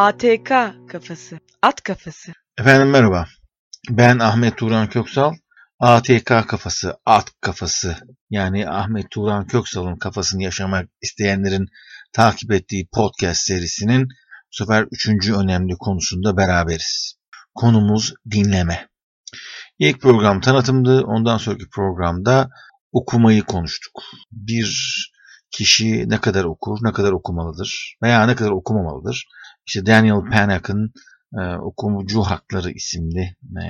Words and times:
ATK 0.00 0.48
kafası, 0.88 1.38
at 1.62 1.82
kafası. 1.82 2.32
Efendim 2.58 2.90
merhaba. 2.90 3.26
Ben 3.90 4.18
Ahmet 4.18 4.56
Turan 4.56 4.88
Köksal. 4.88 5.34
ATK 5.80 6.48
kafası, 6.48 6.96
at 7.06 7.30
kafası. 7.40 7.96
Yani 8.30 8.68
Ahmet 8.68 9.10
Turan 9.10 9.46
Köksal'ın 9.46 9.96
kafasını 9.96 10.42
yaşamak 10.42 10.88
isteyenlerin 11.02 11.66
takip 12.12 12.52
ettiği 12.52 12.88
podcast 12.92 13.40
serisinin 13.40 14.04
bu 14.04 14.64
sefer 14.64 14.86
üçüncü 14.90 15.34
önemli 15.34 15.74
konusunda 15.78 16.36
beraberiz. 16.36 17.14
Konumuz 17.54 18.14
dinleme. 18.30 18.88
İlk 19.78 20.00
program 20.00 20.40
tanıtımdı. 20.40 21.02
Ondan 21.04 21.38
sonraki 21.38 21.68
programda 21.68 22.50
okumayı 22.92 23.42
konuştuk. 23.42 24.02
Bir 24.32 24.96
kişi 25.50 26.08
ne 26.08 26.20
kadar 26.20 26.44
okur, 26.44 26.78
ne 26.82 26.92
kadar 26.92 27.12
okumalıdır 27.12 27.96
veya 28.02 28.26
ne 28.26 28.34
kadar 28.34 28.50
okumamalıdır. 28.50 29.26
İşte 29.70 29.86
Daniel 29.86 30.30
Panack'ın 30.30 30.92
e, 31.38 31.40
Okumucu 31.56 32.22
Hakları 32.22 32.70
isimli 32.70 33.36
e, 33.62 33.64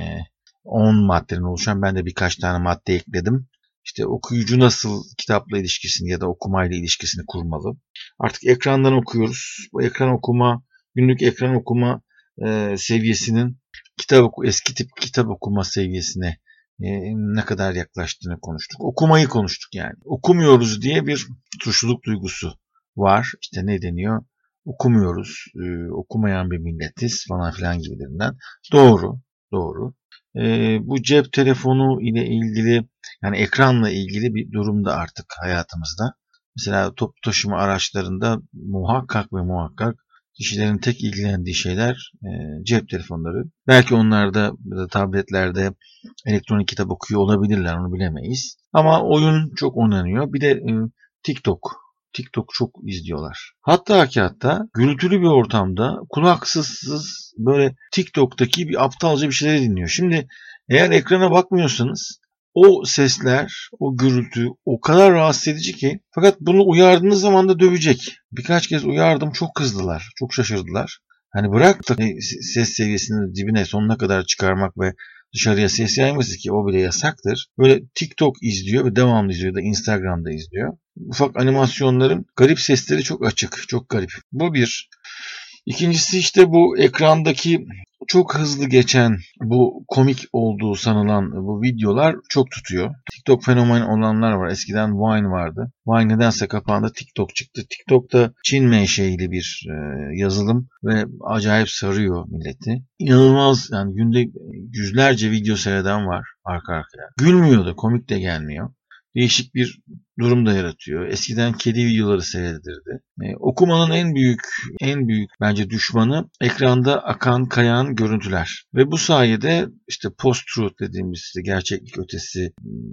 10 0.65 1.07
maddeden 1.07 1.43
oluşan 1.43 1.83
ben 1.83 1.97
de 1.97 2.07
birkaç 2.07 2.37
tane 2.37 2.59
madde 2.59 2.95
ekledim. 2.95 3.49
İşte 3.85 4.07
okuyucu 4.07 4.61
nasıl 4.61 5.05
kitapla 5.19 5.59
ilişkisini 5.59 6.11
ya 6.11 6.21
da 6.21 6.29
okumayla 6.29 6.77
ilişkisini 6.77 7.25
kurmalı. 7.27 7.77
Artık 8.19 8.45
ekrandan 8.47 8.93
okuyoruz. 8.93 9.69
Bu 9.73 9.83
ekran 9.83 10.11
okuma, 10.11 10.63
günlük 10.95 11.23
ekran 11.23 11.55
okuma 11.55 12.03
e, 12.47 12.75
seviyesinin 12.79 13.61
kitap 13.97 14.33
eski 14.45 14.75
tip 14.75 14.89
kitap 15.01 15.29
okuma 15.29 15.65
seviyesine 15.65 16.39
e, 16.83 16.89
ne 17.15 17.45
kadar 17.45 17.75
yaklaştığını 17.75 18.41
konuştuk. 18.41 18.81
Okumayı 18.81 19.27
konuştuk 19.27 19.75
yani. 19.75 19.95
Okumuyoruz 20.05 20.83
diye 20.83 21.07
bir 21.07 21.27
suçluluk 21.63 22.05
duygusu 22.05 22.59
var. 22.97 23.33
İşte 23.43 23.67
ne 23.67 23.83
deniyor? 23.83 24.23
Okumuyoruz, 24.65 25.45
e, 25.57 25.93
okumayan 25.93 26.51
bir 26.51 26.59
milletiz 26.59 27.25
falan 27.29 27.53
filan 27.53 27.79
gibilerinden. 27.79 28.37
Doğru, 28.73 29.21
doğru. 29.53 29.95
E, 30.37 30.43
bu 30.83 31.03
cep 31.03 31.33
telefonu 31.33 32.03
ile 32.03 32.27
ilgili 32.27 32.89
yani 33.23 33.37
ekranla 33.37 33.91
ilgili 33.91 34.35
bir 34.35 34.53
durumda 34.53 34.97
artık 34.97 35.27
hayatımızda. 35.41 36.15
Mesela 36.57 36.95
top 36.95 37.15
taşıma 37.25 37.57
araçlarında 37.57 38.39
muhakkak 38.53 39.33
ve 39.33 39.43
muhakkak 39.43 39.95
kişilerin 40.35 40.79
tek 40.79 41.05
ilgilendiği 41.05 41.55
şeyler 41.55 42.13
e, 42.25 42.29
cep 42.65 42.89
telefonları. 42.89 43.45
Belki 43.67 43.95
onlarda 43.95 44.53
da 44.71 44.87
tabletlerde 44.87 45.75
elektronik 46.27 46.69
kitap 46.69 46.91
okuyor 46.91 47.21
olabilirler 47.21 47.75
onu 47.75 47.93
bilemeyiz. 47.93 48.57
Ama 48.73 49.03
oyun 49.03 49.55
çok 49.55 49.77
oynanıyor. 49.77 50.33
Bir 50.33 50.41
de 50.41 50.51
e, 50.51 50.73
TikTok. 51.23 51.90
TikTok 52.13 52.49
çok 52.55 52.71
izliyorlar. 52.85 53.53
Hatta 53.61 54.07
ki 54.07 54.21
hatta 54.21 54.63
gürültülü 54.75 55.21
bir 55.21 55.27
ortamda 55.27 55.97
kulaksızsız 56.09 57.35
böyle 57.39 57.75
TikTok'taki 57.93 58.69
bir 58.69 58.85
aptalca 58.85 59.29
bir 59.29 59.33
şeyleri 59.33 59.63
dinliyor. 59.63 59.89
Şimdi 59.89 60.29
eğer 60.69 60.91
ekrana 60.91 61.31
bakmıyorsanız 61.31 62.21
o 62.55 62.85
sesler, 62.85 63.69
o 63.79 63.97
gürültü 63.97 64.49
o 64.65 64.81
kadar 64.81 65.13
rahatsız 65.13 65.49
edici 65.49 65.73
ki 65.73 66.01
fakat 66.15 66.41
bunu 66.41 66.63
uyardığınız 66.67 67.21
zaman 67.21 67.49
da 67.49 67.59
dövecek. 67.59 68.17
Birkaç 68.33 68.67
kez 68.67 68.85
uyardım 68.85 69.33
çok 69.33 69.55
kızdılar, 69.55 70.11
çok 70.17 70.35
şaşırdılar. 70.35 70.99
Hani 71.33 71.53
bırak 71.53 71.89
da 71.89 71.97
ses 72.55 72.69
seviyesini 72.69 73.35
dibine 73.35 73.65
sonuna 73.65 73.99
kadar 73.99 74.25
çıkarmak 74.25 74.79
ve 74.79 74.95
dışarıya 75.35 75.69
ses 75.69 75.99
yayması 75.99 76.37
ki 76.37 76.53
o 76.53 76.67
bile 76.67 76.81
yasaktır. 76.81 77.49
Böyle 77.59 77.81
TikTok 77.95 78.43
izliyor 78.43 78.85
ve 78.85 78.97
devamlı 78.97 79.33
izliyor 79.33 79.55
da 79.55 79.61
Instagram'da 79.61 80.31
izliyor. 80.33 80.77
Ufak 80.97 81.37
animasyonların 81.37 82.27
garip 82.37 82.61
sesleri 82.61 83.03
çok 83.03 83.27
açık, 83.27 83.65
çok 83.69 83.89
garip. 83.89 84.11
Bu 84.33 84.55
bir. 84.55 84.89
İkincisi 85.67 86.19
işte 86.19 86.49
bu 86.49 86.79
ekrandaki 86.79 87.67
çok 88.07 88.35
hızlı 88.35 88.69
geçen 88.69 89.19
bu 89.43 89.85
komik 89.89 90.25
olduğu 90.33 90.75
sanılan 90.75 91.33
bu 91.33 91.63
videolar 91.63 92.17
çok 92.29 92.51
tutuyor. 92.51 92.95
TikTok 93.15 93.45
fenomeni 93.45 93.85
olanlar 93.85 94.33
var. 94.33 94.49
Eskiden 94.49 94.93
Vine 94.93 95.29
vardı. 95.29 95.73
Vine 95.87 96.17
nedense 96.17 96.49
kapandı. 96.49 96.93
TikTok 96.97 97.35
çıktı. 97.35 97.63
TikTok'ta 97.71 98.33
Çin 98.45 98.65
menşeili 98.65 99.31
bir 99.31 99.67
e, 99.69 99.75
yazılım 100.21 100.69
ve 100.85 101.05
acayip 101.25 101.69
sarıyor 101.71 102.29
milleti. 102.29 102.85
İnanılmaz 102.99 103.69
yani 103.73 103.95
günde 103.95 104.27
yüzlerce 104.73 105.31
video 105.31 105.57
seyreden 105.57 106.07
var 106.07 106.27
arka 106.45 106.73
arkaya. 106.73 107.09
Gülmüyor 107.19 107.67
da 107.67 107.75
komik 107.75 108.09
de 108.09 108.19
gelmiyor 108.19 108.71
değişik 109.17 109.55
bir 109.55 109.81
durum 110.19 110.47
da 110.47 110.53
yaratıyor. 110.53 111.07
Eskiden 111.07 111.53
kedi 111.53 111.87
videoları 111.87 112.23
seyredilirdi. 112.23 113.01
E, 113.23 113.37
okumanın 113.37 113.93
en 113.93 114.15
büyük 114.15 114.41
en 114.81 115.09
büyük 115.09 115.31
bence 115.41 115.71
düşmanı 115.71 116.31
ekranda 116.41 117.05
akan 117.05 117.45
kayan 117.45 117.95
görüntüler. 117.95 118.65
Ve 118.75 118.91
bu 118.91 118.99
sayede 118.99 119.67
işte 119.89 120.09
post-truth 120.19 120.81
dediğimiz 120.81 121.21
işte 121.21 121.43
gerçeklik 121.43 121.99
ötesi 121.99 122.53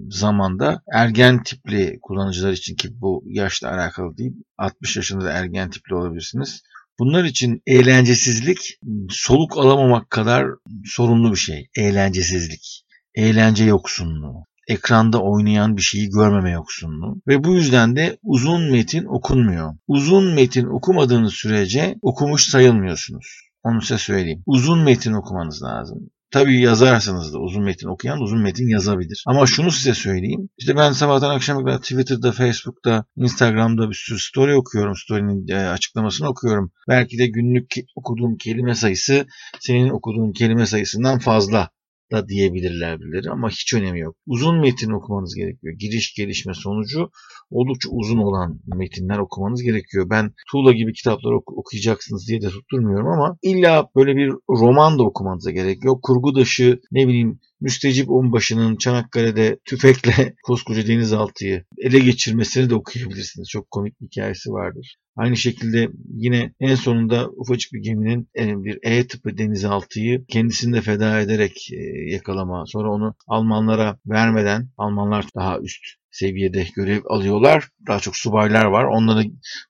zamanda 0.10 0.82
ergen 0.94 1.44
tipli 1.44 2.00
kullanıcılar 2.02 2.52
için 2.52 2.76
ki 2.76 2.90
bu 2.92 3.24
yaşla 3.26 3.74
alakalı 3.74 4.18
değil 4.18 4.34
60 4.58 4.96
yaşında 4.96 5.26
da 5.26 5.32
ergen 5.32 5.70
tipli 5.70 5.96
olabilirsiniz. 5.96 6.62
Bunlar 7.00 7.24
için 7.24 7.62
eğlencesizlik 7.68 8.80
soluk 9.10 9.58
alamamak 9.58 10.10
kadar 10.10 10.46
sorunlu 10.86 11.32
bir 11.32 11.38
şey. 11.38 11.70
Eğlencesizlik. 11.76 12.84
Eğlence 13.16 13.64
yoksunluğu 13.64 14.46
ekranda 14.68 15.22
oynayan 15.22 15.78
bir 15.78 15.82
şeyi 15.82 16.10
görmeme 16.10 16.52
yoksunluğu 16.52 17.22
ve 17.28 17.44
bu 17.44 17.56
yüzden 17.56 17.96
de 17.96 18.18
uzun 18.24 18.72
metin 18.72 19.06
okunmuyor. 19.06 19.74
Uzun 19.88 20.34
metin 20.34 20.66
okumadığınız 20.66 21.34
sürece 21.34 21.96
okumuş 22.02 22.44
sayılmıyorsunuz. 22.44 23.48
Onu 23.64 23.82
size 23.82 23.98
söyleyeyim. 23.98 24.44
Uzun 24.46 24.80
metin 24.80 25.14
okumanız 25.14 25.64
lazım. 25.64 26.10
Tabii 26.32 26.62
yazarsanız 26.62 27.34
da 27.34 27.40
uzun 27.40 27.64
metin 27.64 27.88
okuyan 27.88 28.22
uzun 28.22 28.42
metin 28.42 28.70
yazabilir. 28.70 29.24
Ama 29.28 29.46
şunu 29.46 29.72
size 29.72 29.94
söyleyeyim. 29.94 30.50
İşte 30.58 30.76
ben 30.76 30.92
sabahtan 30.92 31.36
akşama 31.36 31.66
kadar 31.66 31.78
Twitter'da, 31.78 32.32
Facebook'ta, 32.32 33.06
Instagram'da 33.18 33.90
bir 33.90 33.96
sürü 33.96 34.20
story 34.20 34.56
okuyorum. 34.56 34.96
Story'nin 34.96 35.48
e, 35.48 35.56
açıklamasını 35.56 36.30
okuyorum. 36.30 36.72
Belki 36.88 37.18
de 37.18 37.28
günlük 37.28 37.76
okuduğum 37.96 38.38
kelime 38.38 38.76
sayısı 38.76 39.28
senin 39.60 39.90
okuduğun 39.90 40.32
kelime 40.32 40.66
sayısından 40.66 41.20
fazla 41.20 41.70
da 42.12 42.28
diyebilirler 42.28 43.00
birileri 43.00 43.30
ama 43.30 43.50
hiç 43.50 43.74
önemi 43.74 44.00
yok. 44.00 44.16
Uzun 44.26 44.60
metin 44.60 44.92
okumanız 44.92 45.36
gerekiyor. 45.36 45.74
Giriş, 45.80 46.14
gelişme, 46.14 46.54
sonucu 46.54 47.10
oldukça 47.50 47.90
uzun 47.90 48.18
olan 48.18 48.60
metinler 48.66 49.18
okumanız 49.18 49.62
gerekiyor. 49.62 50.10
Ben 50.10 50.32
Tuğla 50.52 50.72
gibi 50.72 50.94
kitaplar 50.94 51.32
ok- 51.32 51.58
okuyacaksınız 51.58 52.28
diye 52.28 52.42
de 52.42 52.50
tutturmuyorum 52.50 53.08
ama 53.08 53.38
illa 53.42 53.90
böyle 53.96 54.16
bir 54.16 54.34
roman 54.50 55.00
da 55.00 55.04
okumanıza 55.04 55.52
gerekiyor. 55.52 55.96
Kurgu 56.04 56.36
dışı 56.36 56.80
ne 56.92 57.08
bileyim 57.08 57.40
Müstecip 57.62 58.10
Onbaşı'nın 58.10 58.76
Çanakkale'de 58.76 59.60
tüfekle 59.66 60.36
koskoca 60.44 60.88
denizaltıyı 60.88 61.64
ele 61.78 62.00
geçirmesini 62.00 62.70
de 62.70 62.76
okuyabilirsiniz. 62.76 63.50
Çok 63.50 63.72
komik 63.72 64.02
bir 64.02 64.06
hikayesi 64.06 64.52
vardır. 64.52 64.98
Aynı 65.16 65.38
şekilde 65.38 65.90
yine 66.14 66.54
en 66.60 66.76
sonunda 66.76 67.30
ufacık 67.30 67.74
bir 67.74 67.84
geminin 67.84 68.30
e, 68.40 68.64
bir 68.64 68.80
E 68.82 69.08
tipi 69.08 69.38
denizaltıyı 69.38 70.26
kendisini 70.26 70.76
de 70.76 70.82
feda 70.82 71.20
ederek 71.20 71.70
e, 71.74 72.12
yakalama. 72.12 72.64
Sonra 72.66 72.92
onu 72.92 73.16
Almanlara 73.28 74.00
vermeden 74.06 74.70
Almanlar 74.78 75.26
daha 75.36 75.60
üst 75.60 75.86
seviyede 76.12 76.68
görev 76.76 77.02
alıyorlar. 77.10 77.70
Daha 77.88 78.00
çok 78.00 78.16
subaylar 78.16 78.66
var. 78.66 78.84
Onları 78.84 79.24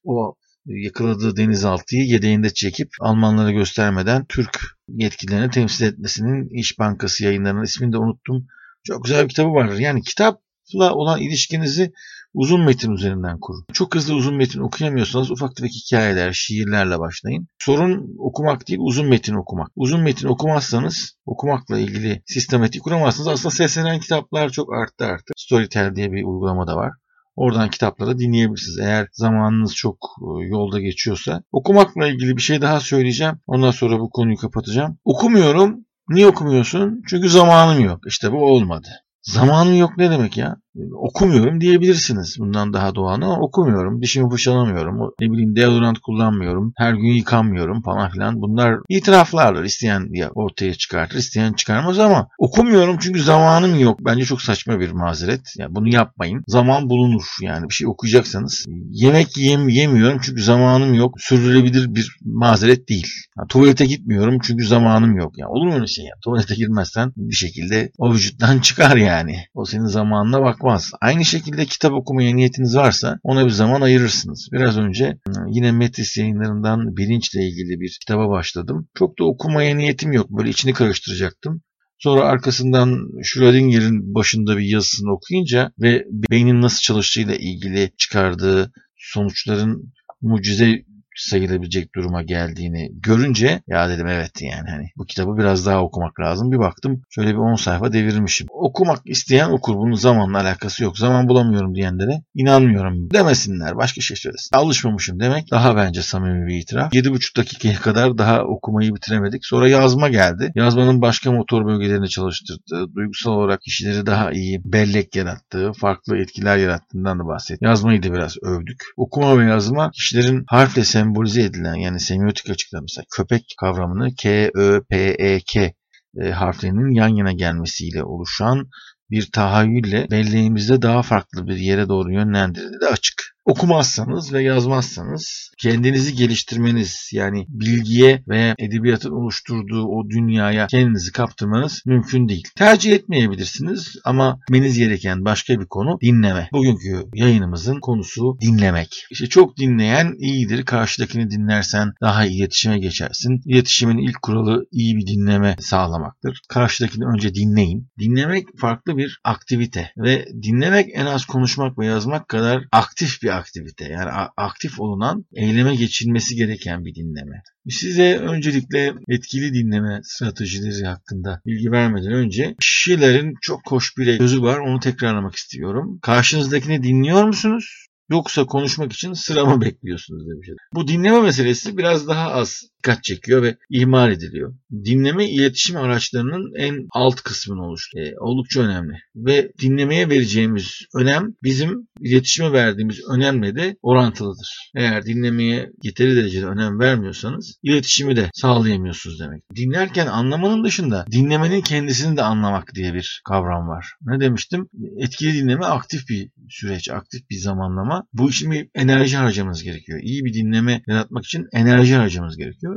o 0.04 0.36
yakaladığı 0.66 1.38
denizaltıyı 1.38 2.04
yedeğinde 2.04 2.54
çekip 2.54 2.90
Almanlara 3.00 3.52
göstermeden 3.52 4.26
Türk 4.26 4.77
yetkililerini 4.88 5.52
temsil 5.52 5.86
etmesinin 5.86 6.50
İş 6.50 6.80
Bankası 6.80 7.24
yayınlarının 7.24 7.64
ismini 7.64 7.94
de 7.94 7.98
unuttum. 7.98 8.48
Çok 8.84 9.04
güzel 9.04 9.24
bir 9.24 9.30
kitabı 9.30 9.54
vardır. 9.54 9.80
Yani 9.80 10.02
kitapla 10.02 10.94
olan 10.94 11.22
ilişkinizi 11.22 11.92
uzun 12.34 12.62
metin 12.62 12.92
üzerinden 12.92 13.40
kurun. 13.40 13.66
Çok 13.74 13.96
hızlı 13.96 14.16
uzun 14.16 14.36
metin 14.36 14.60
okuyamıyorsanız 14.60 15.32
ufak 15.32 15.56
tefek 15.56 15.72
hikayeler, 15.72 16.34
şiirlerle 16.34 17.00
başlayın. 17.00 17.48
Sorun 17.60 18.16
okumak 18.20 18.68
değil, 18.68 18.80
uzun 18.82 19.08
metin 19.08 19.34
okumak. 19.34 19.72
Uzun 19.76 20.02
metin 20.02 20.28
okumazsanız, 20.28 21.18
okumakla 21.26 21.80
ilgili 21.80 22.22
sistematik 22.26 22.84
kuramazsınız. 22.84 23.28
Aslında 23.28 23.56
seslenen 23.56 24.00
kitaplar 24.00 24.50
çok 24.50 24.74
arttı 24.74 25.06
artık. 25.06 25.34
Storytel 25.38 25.96
diye 25.96 26.12
bir 26.12 26.24
uygulama 26.24 26.68
da 26.68 26.76
var. 26.76 26.94
Oradan 27.38 27.70
kitapları 27.70 28.20
dinleyebilirsiniz. 28.20 28.80
Eğer 28.80 29.08
zamanınız 29.12 29.76
çok 29.76 29.98
e, 30.22 30.48
yolda 30.48 30.80
geçiyorsa. 30.80 31.44
Okumakla 31.52 32.08
ilgili 32.08 32.38
bir 32.38 32.42
şey 32.42 32.62
daha 32.62 32.80
söyleyeceğim. 32.80 33.40
Ondan 33.48 33.72
sonra 33.72 34.00
bu 34.00 34.10
konuyu 34.10 34.38
kapatacağım. 34.38 34.98
Okumuyorum. 35.06 35.86
Niye 36.10 36.28
okumuyorsun? 36.28 37.02
Çünkü 37.10 37.30
zamanım 37.30 37.86
yok. 37.86 38.00
İşte 38.08 38.32
bu 38.32 38.38
olmadı. 38.38 38.88
Zamanım 39.22 39.78
yok 39.78 39.98
ne 39.98 40.12
demek 40.12 40.38
ya? 40.38 40.58
Okumuyorum 40.94 41.62
diyebilirsiniz. 41.62 42.36
Bundan 42.40 42.74
daha 42.74 42.96
doğal 42.96 43.14
ama 43.14 43.40
okumuyorum. 43.40 44.02
Dişimi 44.02 44.30
fırçalamıyorum. 44.30 45.14
Ne 45.22 45.32
bileyim 45.32 45.56
deodorant 45.56 46.00
kullanmıyorum. 46.00 46.74
Her 46.78 46.94
gün 46.94 47.14
yıkanmıyorum 47.14 47.82
falan 47.82 48.10
filan. 48.10 48.42
Bunlar 48.42 48.80
itiraflardır. 48.90 49.64
İsteyen 49.64 50.08
ya 50.12 50.30
ortaya 50.36 50.74
çıkartır, 50.74 51.18
isteyen 51.18 51.54
çıkarmaz 51.54 52.00
ama 52.00 52.28
okumuyorum 52.38 52.98
çünkü 53.00 53.24
zamanım 53.24 53.80
yok. 53.80 54.00
Bence 54.02 54.26
çok 54.26 54.42
saçma 54.42 54.80
bir 54.80 54.92
mazeret. 54.92 55.42
Yani 55.58 55.76
bunu 55.76 55.94
yapmayın. 55.94 56.44
Zaman 56.48 56.90
bulunur. 56.90 57.24
Yani 57.42 57.70
bir 57.70 57.74
şey 57.74 57.88
okuyacaksanız. 57.88 58.66
Yemek 58.92 59.38
yem 59.38 59.70
yemiyorum 59.70 60.20
çünkü 60.22 60.42
zamanım 60.44 60.94
yok. 60.94 61.22
Sürdürülebilir 61.22 61.96
bir 61.96 62.18
mazeret 62.26 62.90
değil. 62.90 63.08
Yani 63.38 63.48
tuvalete 63.48 63.86
gitmiyorum 63.86 64.40
çünkü 64.44 64.66
zamanım 64.66 65.18
yok. 65.18 65.38
Yani 65.38 65.50
olur 65.50 65.68
mu 65.68 65.74
öyle 65.74 65.88
şey 65.88 66.06
ya? 66.06 66.14
Tuvalete 66.24 66.56
girmezsen 66.56 67.14
bir 67.18 67.36
şekilde 67.36 67.92
o 67.98 68.14
vücuttan 68.14 68.60
çıkar 68.68 68.98
yani. 68.98 69.36
O 69.54 69.66
senin 69.66 69.86
zamanına 69.86 70.44
bakmaz. 70.68 70.92
Aynı 71.02 71.26
şekilde 71.26 71.66
kitap 71.66 71.94
okumaya 71.94 72.36
niyetiniz 72.36 72.76
varsa 72.76 73.20
ona 73.24 73.46
bir 73.46 73.52
zaman 73.52 73.82
ayırırsınız. 73.82 74.50
Biraz 74.52 74.78
önce 74.78 75.06
ıı, 75.06 75.46
yine 75.50 75.72
Metis 75.72 76.18
yayınlarından 76.18 76.98
bilinçle 76.98 77.48
ilgili 77.48 77.80
bir 77.80 77.98
kitaba 78.02 78.30
başladım. 78.30 78.88
Çok 78.98 79.20
da 79.20 79.24
okumaya 79.24 79.76
niyetim 79.76 80.12
yok. 80.12 80.30
Böyle 80.30 80.50
içini 80.50 80.74
karıştıracaktım. 80.74 81.62
Sonra 82.00 82.22
arkasından 82.22 83.00
Schrödinger'in 83.24 84.16
başında 84.16 84.58
bir 84.58 84.66
yazısını 84.66 85.14
okuyunca 85.14 85.72
ve 85.82 86.06
beynin 86.32 86.62
nasıl 86.62 86.80
çalıştığıyla 86.80 87.36
ilgili 87.36 87.92
çıkardığı 87.98 88.72
sonuçların 88.98 89.94
mucize 90.22 90.84
sayılabilecek 91.18 91.96
duruma 91.96 92.24
geldiğini 92.24 92.90
görünce 92.94 93.62
ya 93.68 93.90
dedim 93.90 94.08
evet 94.08 94.42
yani 94.42 94.70
hani 94.70 94.90
bu 94.98 95.06
kitabı 95.06 95.38
biraz 95.38 95.66
daha 95.66 95.84
okumak 95.84 96.20
lazım. 96.20 96.52
Bir 96.52 96.60
baktım 96.60 97.02
şöyle 97.10 97.30
bir 97.30 97.38
10 97.38 97.56
sayfa 97.56 97.94
devirmişim. 97.94 98.48
Okumak 98.50 99.02
isteyen 99.06 99.50
okur. 99.50 99.76
Bunun 99.76 99.96
zamanla 99.96 100.42
alakası 100.42 100.84
yok. 100.84 100.98
Zaman 100.98 101.28
bulamıyorum 101.30 101.76
diyenlere 101.76 102.22
inanmıyorum 102.36 103.12
demesinler. 103.12 103.76
Başka 103.78 104.02
şey 104.02 104.18
söylesin. 104.18 104.58
Alışmamışım 104.58 105.20
demek 105.20 105.52
daha 105.52 105.76
bence 105.76 106.02
samimi 106.02 106.48
bir 106.48 106.56
itiraf. 106.56 106.94
7,5 106.94 107.38
dakikaya 107.38 107.76
kadar 107.76 108.18
daha 108.18 108.44
okumayı 108.44 108.96
bitiremedik. 108.96 109.46
Sonra 109.46 109.70
yazma 109.70 110.10
geldi. 110.10 110.52
Yazmanın 110.56 111.02
başka 111.02 111.32
motor 111.32 111.66
bölgelerini 111.66 112.10
çalıştırdığı, 112.10 112.94
duygusal 112.96 113.32
olarak 113.32 113.62
kişileri 113.62 114.06
daha 114.06 114.32
iyi 114.32 114.62
bellek 114.66 115.16
yarattığı, 115.16 115.72
farklı 115.74 116.18
etkiler 116.18 116.58
yarattığından 116.58 117.20
da 117.20 117.26
bahsetti. 117.28 117.66
Yazmayı 117.66 118.04
da 118.04 118.14
biraz 118.14 118.36
övdük. 118.44 118.84
Okuma 118.98 119.40
ve 119.40 119.46
yazma 119.46 119.92
kişilerin 119.92 120.44
harfle 120.48 120.84
sem 120.84 121.07
sembolize 121.08 121.42
edilen 121.42 121.76
yani 121.76 122.00
semiotik 122.00 122.50
açıkta 122.50 122.82
mesela 122.82 123.06
köpek 123.16 123.44
kavramını 123.60 124.16
K, 124.16 124.52
Ö, 124.56 124.82
P, 124.90 124.98
E, 124.98 125.40
K 125.40 125.74
e, 126.22 126.32
harflerinin 126.32 126.96
yan 126.96 127.08
yana 127.08 127.32
gelmesiyle 127.32 128.04
oluşan 128.04 128.70
bir 129.12 129.32
tahayyülle 129.32 130.08
belleğimizde 130.12 130.82
daha 130.82 131.02
farklı 131.02 131.48
bir 131.48 131.58
yere 131.58 131.90
doğru 131.90 132.14
yönlendirildiği 132.14 132.82
de 132.82 132.88
açık 132.88 133.37
okumazsanız 133.48 134.34
ve 134.34 134.44
yazmazsanız 134.44 135.52
kendinizi 135.58 136.16
geliştirmeniz 136.16 137.10
yani 137.14 137.46
bilgiye 137.50 138.24
ve 138.28 138.56
edebiyatın 138.60 139.12
oluşturduğu 139.12 139.86
o 139.86 140.10
dünyaya 140.10 140.68
kendinizi 140.68 141.12
kaptırmanız 141.12 141.82
mümkün 141.86 142.30
değil. 142.30 142.44
Tercih 142.56 142.94
etmeyebilirsiniz 142.94 143.96
ama 144.06 144.40
bilmeniz 144.52 144.78
gereken 144.78 145.26
başka 145.26 145.60
bir 145.60 145.66
konu 145.66 145.98
dinleme. 146.02 146.50
Bugünkü 146.54 147.06
yayınımızın 147.14 147.80
konusu 147.80 148.38
dinlemek. 148.42 149.06
İşte 149.12 149.28
çok 149.28 149.58
dinleyen 149.58 150.14
iyidir. 150.20 150.66
Karşıdakini 150.66 151.30
dinlersen 151.30 151.94
daha 152.02 152.26
iyi 152.26 152.40
iletişime 152.40 152.80
geçersin. 152.80 153.42
İletişimin 153.46 153.98
ilk 153.98 154.22
kuralı 154.22 154.66
iyi 154.72 154.98
bir 154.98 155.08
dinleme 155.08 155.56
sağlamaktır. 155.60 156.42
Karşıdakini 156.50 157.06
önce 157.06 157.34
dinleyin. 157.34 157.88
Dinlemek 158.00 158.48
farklı 158.58 158.98
bir 158.98 159.20
aktivite 159.24 159.92
ve 159.98 160.26
dinlemek 160.44 160.90
en 160.94 161.06
az 161.06 161.26
konuşmak 161.26 161.80
ve 161.80 161.86
yazmak 161.86 162.28
kadar 162.28 162.64
aktif 162.72 163.22
bir 163.24 163.37
aktivite. 163.38 163.86
Yani 163.86 164.10
aktif 164.38 164.80
olunan 164.80 165.26
eyleme 165.36 165.76
geçilmesi 165.76 166.36
gereken 166.36 166.86
bir 166.86 166.96
dinleme. 166.96 167.42
Size 167.70 168.18
öncelikle 168.18 168.94
etkili 169.08 169.54
dinleme 169.54 170.00
stratejileri 170.04 170.86
hakkında 170.88 171.42
bilgi 171.46 171.72
vermeden 171.72 172.14
önce 172.14 172.56
kişilerin 172.62 173.34
çok 173.42 173.60
hoş 173.72 173.98
bir 173.98 174.18
sözü 174.18 174.42
var. 174.42 174.58
Onu 174.58 174.80
tekrarlamak 174.80 175.36
istiyorum. 175.36 176.00
Karşınızdakini 176.02 176.84
dinliyor 176.84 177.24
musunuz? 177.24 177.88
Yoksa 178.10 178.46
konuşmak 178.46 178.94
için 178.94 179.14
sıra 179.14 179.46
mı 179.46 179.62
bekliyorsunuz 179.62 180.28
demiş. 180.28 180.50
Bu 180.74 180.88
dinleme 180.88 181.22
meselesi 181.22 181.78
biraz 181.78 182.08
daha 182.08 182.32
az 182.32 182.62
dikkat 182.88 183.04
çekiyor 183.04 183.44
ve 183.44 183.58
ihmal 183.70 184.12
ediliyor. 184.12 184.56
Dinleme 184.72 185.30
iletişim 185.30 185.78
araçlarının 185.78 186.54
en 186.56 186.88
alt 186.92 187.22
kısmını 187.22 187.66
oluşturuyor. 187.66 188.12
E, 188.12 188.20
oldukça 188.20 188.62
önemli. 188.62 188.94
Ve 189.16 189.52
dinlemeye 189.62 190.10
vereceğimiz 190.10 190.82
önem 190.96 191.34
bizim 191.44 191.88
iletişime 192.02 192.52
verdiğimiz 192.52 193.00
önemle 193.10 193.56
de 193.56 193.78
orantılıdır. 193.82 194.72
Eğer 194.76 195.06
dinlemeye 195.06 195.70
yeteri 195.84 196.16
derecede 196.16 196.46
önem 196.46 196.80
vermiyorsanız 196.80 197.60
iletişimi 197.64 198.16
de 198.16 198.30
sağlayamıyorsunuz 198.34 199.20
demek. 199.20 199.44
Dinlerken 199.56 200.08
anlamanın 200.08 200.64
dışında 200.64 201.06
dinlemenin 201.12 201.62
kendisini 201.62 202.18
de 202.18 202.22
anlamak 202.22 202.76
diye 202.76 202.94
bir 202.94 203.22
kavram 203.28 203.68
var. 203.68 203.94
Ne 204.02 204.20
demiştim? 204.20 204.68
Etkili 204.98 205.34
dinleme 205.34 205.66
aktif 205.66 206.10
bir 206.10 206.30
süreç, 206.50 206.90
aktif 206.90 207.30
bir 207.30 207.40
zamanlama. 207.40 208.04
Bu 208.14 208.30
için 208.30 208.52
bir 208.52 208.70
enerji 208.76 209.18
harcamanız 209.18 209.64
gerekiyor. 209.64 210.00
İyi 210.04 210.26
bir 210.26 210.34
dinleme 210.34 210.82
yaratmak 210.88 211.26
için 211.26 211.48
enerji 211.54 211.96
harcamanız 211.96 212.38
gerekiyor 212.38 212.77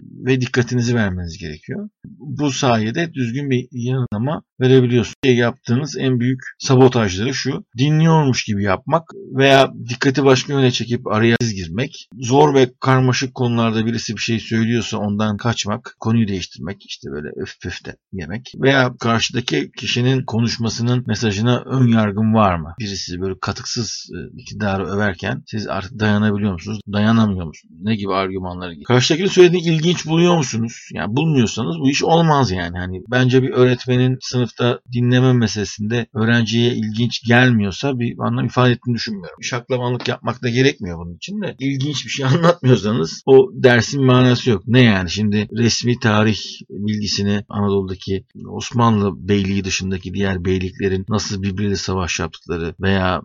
ve 0.00 0.40
dikkatinizi 0.40 0.94
vermeniz 0.94 1.38
gerekiyor. 1.38 1.88
Bu 2.18 2.50
sayede 2.50 3.14
düzgün 3.14 3.50
bir 3.50 3.68
yanıtlama 3.72 4.42
verebiliyorsunuz. 4.60 5.16
Yaptığınız 5.24 5.96
en 5.98 6.20
büyük 6.20 6.40
sabotajları 6.58 7.34
şu. 7.34 7.64
Dinliyormuş 7.78 8.44
gibi 8.44 8.62
yapmak 8.62 9.02
veya 9.36 9.72
dikkati 9.88 10.24
başka 10.24 10.52
yöne 10.52 10.70
çekip 10.70 11.06
araya 11.06 11.36
girmek. 11.54 12.08
Zor 12.20 12.54
ve 12.54 12.70
karmaşık 12.80 13.34
konularda 13.34 13.86
birisi 13.86 14.16
bir 14.16 14.20
şey 14.20 14.40
söylüyorsa 14.40 14.98
ondan 14.98 15.36
kaçmak. 15.36 15.96
Konuyu 16.00 16.28
değiştirmek. 16.28 16.76
işte 16.86 17.10
böyle 17.10 17.28
öf 17.36 17.60
püf 17.62 17.84
de 17.84 17.96
yemek. 18.12 18.52
Veya 18.62 18.94
karşıdaki 19.00 19.70
kişinin 19.78 20.24
konuşmasının 20.24 21.04
mesajına 21.06 21.62
ön 21.66 21.86
yargın 21.86 22.34
var 22.34 22.58
mı? 22.58 22.74
Birisi 22.80 23.20
böyle 23.20 23.34
katıksız 23.40 24.10
e, 24.14 24.40
iktidarı 24.40 24.86
överken 24.86 25.42
siz 25.46 25.66
artık 25.68 25.98
dayanabiliyor 25.98 26.52
musunuz? 26.52 26.80
Dayanamıyor 26.92 27.46
musunuz? 27.46 27.74
Ne 27.82 27.96
gibi 27.96 28.14
argümanları? 28.14 28.74
Karşıdakinin 28.88 29.28
söylediğini 29.28 29.66
ilginç 29.86 30.06
buluyor 30.06 30.36
musunuz? 30.36 30.88
Yani 30.92 31.16
bulmuyorsanız 31.16 31.78
bu 31.80 31.90
iş 31.90 32.02
olmaz 32.02 32.50
yani. 32.50 32.78
Hani 32.78 33.02
bence 33.10 33.42
bir 33.42 33.50
öğretmenin 33.50 34.18
sınıfta 34.20 34.80
dinleme 34.92 35.32
meselesinde 35.32 36.06
öğrenciye 36.14 36.74
ilginç 36.74 37.22
gelmiyorsa 37.26 37.98
bir 37.98 38.14
anlam 38.18 38.46
ifade 38.46 38.72
ettiğini 38.72 38.94
düşünmüyorum. 38.94 39.42
Şaklamanlık 39.42 40.08
yapmak 40.08 40.42
da 40.42 40.48
gerekmiyor 40.48 40.98
bunun 40.98 41.16
için 41.16 41.42
de. 41.42 41.56
İlginç 41.58 42.04
bir 42.04 42.10
şey 42.10 42.26
anlatmıyorsanız 42.26 43.22
o 43.26 43.50
dersin 43.52 44.04
manası 44.04 44.50
yok. 44.50 44.62
Ne 44.66 44.82
yani 44.82 45.10
şimdi 45.10 45.48
resmi 45.56 45.98
tarih 45.98 46.38
bilgisini 46.70 47.44
Anadolu'daki 47.48 48.24
Osmanlı 48.48 49.28
beyliği 49.28 49.64
dışındaki 49.64 50.14
diğer 50.14 50.44
beyliklerin 50.44 51.04
nasıl 51.08 51.42
birbiriyle 51.42 51.76
savaş 51.76 52.20
yaptıkları 52.20 52.74
veya 52.80 53.20